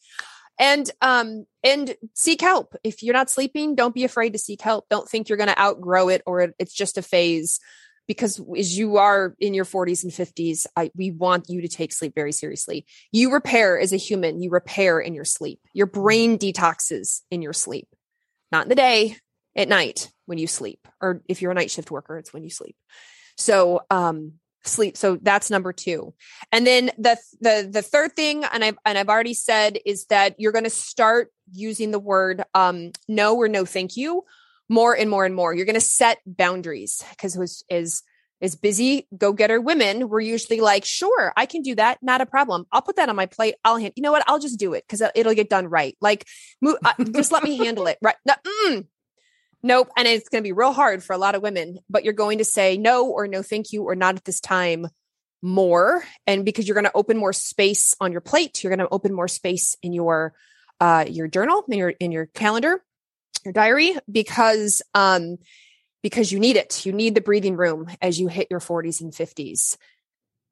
[0.58, 2.76] And um and seek help.
[2.84, 4.88] If you're not sleeping, don't be afraid to seek help.
[4.88, 7.58] Don't think you're going to outgrow it or it's just a phase
[8.06, 11.92] because as you are in your 40s and 50s I, we want you to take
[11.92, 16.38] sleep very seriously you repair as a human you repair in your sleep your brain
[16.38, 17.88] detoxes in your sleep
[18.52, 19.16] not in the day
[19.56, 22.50] at night when you sleep or if you're a night shift worker it's when you
[22.50, 22.76] sleep
[23.36, 24.34] so um
[24.66, 26.12] sleep so that's number 2
[26.52, 30.36] and then the the the third thing and I've and I've already said is that
[30.38, 34.24] you're going to start using the word um no or no thank you
[34.68, 35.54] more and more and more.
[35.54, 38.02] You're going to set boundaries because as as
[38.42, 42.26] as busy go getter women, we're usually like, sure, I can do that, not a
[42.26, 42.66] problem.
[42.72, 43.54] I'll put that on my plate.
[43.64, 43.94] I'll hand.
[43.96, 44.24] You know what?
[44.26, 45.96] I'll just do it because it'll get done right.
[46.00, 46.26] Like,
[46.60, 47.98] move, uh, just let me handle it.
[48.02, 48.16] Right?
[48.26, 48.86] No, mm,
[49.64, 49.88] nope.
[49.96, 51.78] And it's going to be real hard for a lot of women.
[51.90, 54.86] But you're going to say no or no, thank you, or not at this time
[55.42, 58.88] more and because you're going to open more space on your plate you're going to
[58.90, 60.32] open more space in your
[60.80, 62.82] uh your journal in your in your calendar
[63.44, 65.36] your diary because um
[66.04, 66.84] because you need it.
[66.84, 69.78] You need the breathing room as you hit your 40s and 50s.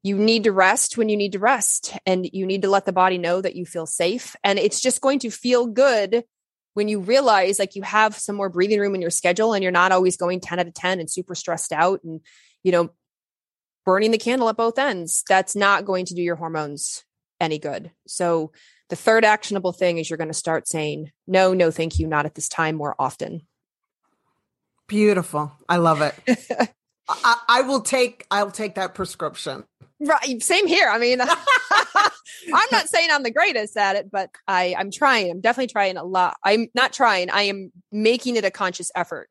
[0.01, 2.91] You need to rest when you need to rest and you need to let the
[2.91, 6.23] body know that you feel safe and it's just going to feel good
[6.73, 9.71] when you realize like you have some more breathing room in your schedule and you're
[9.71, 12.21] not always going 10 out of 10 and super stressed out and
[12.63, 12.89] you know
[13.85, 17.03] burning the candle at both ends that's not going to do your hormones
[17.39, 18.51] any good so
[18.93, 22.27] the third actionable thing is you're going to start saying, no, no, thank you, not
[22.27, 23.41] at this time more often.
[24.87, 25.51] Beautiful.
[25.67, 26.13] I love it.
[27.09, 29.63] I, I, will take I'll take that prescription.
[30.03, 30.41] Right.
[30.41, 30.89] Same here.
[30.89, 31.21] I mean,
[32.53, 35.31] I'm not saying I'm the greatest at it, but I, I'm trying.
[35.31, 36.35] I'm definitely trying a lot.
[36.43, 37.29] I'm not trying.
[37.29, 39.29] I am making it a conscious effort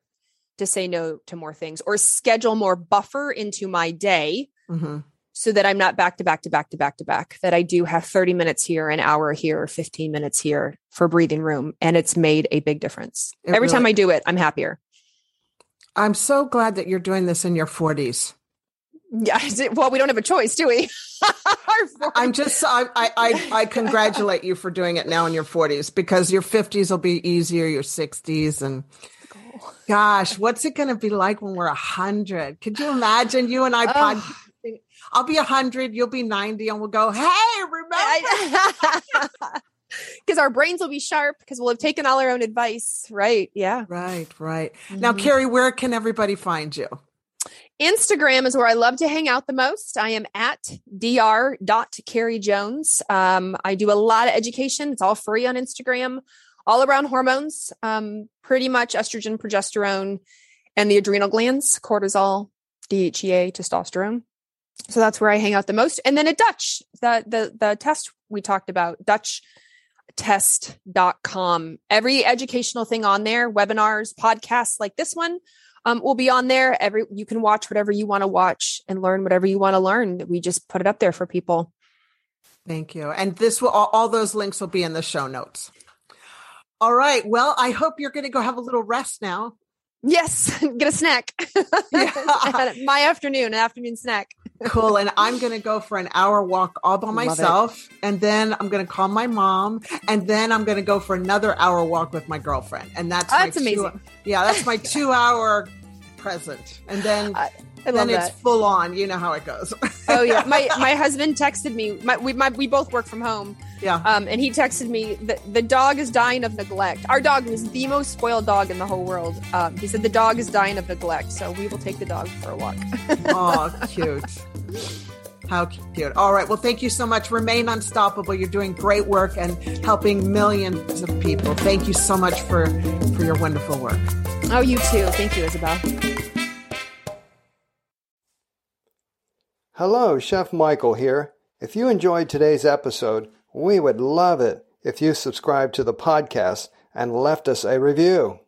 [0.57, 4.99] to say no to more things or schedule more buffer into my day mm-hmm
[5.33, 7.63] so that I'm not back to back to back to back to back, that I
[7.63, 11.73] do have 30 minutes here, an hour here, 15 minutes here for breathing room.
[11.81, 13.33] And it's made a big difference.
[13.43, 14.79] It Every really, time I do it, I'm happier.
[15.95, 18.33] I'm so glad that you're doing this in your 40s.
[19.15, 19.39] Yeah.
[19.73, 20.89] Well, we don't have a choice, do we?
[22.15, 26.31] I'm just, I, I, I, congratulate you for doing it now in your 40s because
[26.31, 28.63] your 50s will be easier, your 60s.
[28.63, 28.83] And
[29.87, 32.59] gosh, what's it going to be like when we're 100?
[32.59, 34.39] Could you imagine you and I oh.
[35.11, 37.29] I'll be 100, you'll be 90, and we'll go, hey,
[37.71, 39.29] remember?
[40.25, 43.05] Because our brains will be sharp because we'll have taken all our own advice.
[43.11, 43.51] Right.
[43.53, 43.85] Yeah.
[43.87, 44.27] Right.
[44.39, 44.73] Right.
[44.87, 45.01] Mm-hmm.
[45.01, 46.87] Now, Carrie, where can everybody find you?
[47.81, 49.97] Instagram is where I love to hang out the most.
[49.97, 50.59] I am at
[50.97, 53.01] dr.carriejones.
[53.09, 54.91] Um, I do a lot of education.
[54.91, 56.19] It's all free on Instagram,
[56.67, 60.19] all around hormones, um, pretty much estrogen, progesterone,
[60.75, 62.49] and the adrenal glands, cortisol,
[62.89, 64.21] DHEA, testosterone
[64.89, 66.01] so that's where I hang out the most.
[66.03, 71.77] And then at Dutch, the the the test we talked about, dutchtest.com.
[71.89, 75.39] Every educational thing on there, webinars, podcasts like this one,
[75.85, 76.81] um, will be on there.
[76.81, 79.79] Every you can watch whatever you want to watch and learn whatever you want to
[79.79, 80.23] learn.
[80.27, 81.71] We just put it up there for people.
[82.67, 83.11] Thank you.
[83.11, 85.71] And this will all, all those links will be in the show notes.
[86.79, 87.25] All right.
[87.25, 89.53] Well, I hope you're going to go have a little rest now.
[90.03, 91.33] Yes, get a snack.
[91.91, 92.73] Yeah.
[92.83, 94.35] My afternoon, an afternoon snack
[94.65, 94.97] cool.
[94.97, 97.89] And I'm going to go for an hour walk all by myself.
[98.01, 99.81] And then I'm going to call my mom.
[100.07, 102.91] And then I'm going to go for another hour walk with my girlfriend.
[102.95, 103.91] And that's, oh, that's amazing.
[103.91, 105.67] Two, yeah, that's my two hour
[106.17, 106.81] present.
[106.87, 107.35] And then.
[107.35, 107.49] I,
[107.85, 108.35] I then it's that.
[108.39, 108.95] full on.
[108.95, 109.73] You know how it goes.
[110.07, 111.93] oh yeah, my my husband texted me.
[112.03, 113.55] My, we my, we both work from home.
[113.81, 113.95] Yeah.
[114.05, 117.05] Um, and he texted me that the dog is dying of neglect.
[117.09, 119.35] Our dog was the most spoiled dog in the whole world.
[119.53, 122.29] Um, he said the dog is dying of neglect, so we will take the dog
[122.29, 122.77] for a walk.
[123.27, 124.23] oh, cute.
[125.49, 126.15] How cute.
[126.15, 126.47] All right.
[126.47, 127.29] Well, thank you so much.
[127.29, 128.33] Remain unstoppable.
[128.33, 131.53] You're doing great work and helping millions of people.
[131.55, 132.67] Thank you so much for,
[133.15, 133.99] for your wonderful work.
[134.45, 135.05] Oh, you too.
[135.07, 135.77] Thank you, Isabel.
[139.77, 141.33] Hello, Chef Michael here.
[141.59, 146.69] If you enjoyed today's episode, we would love it if you subscribed to the podcast
[146.93, 148.41] and left us a review.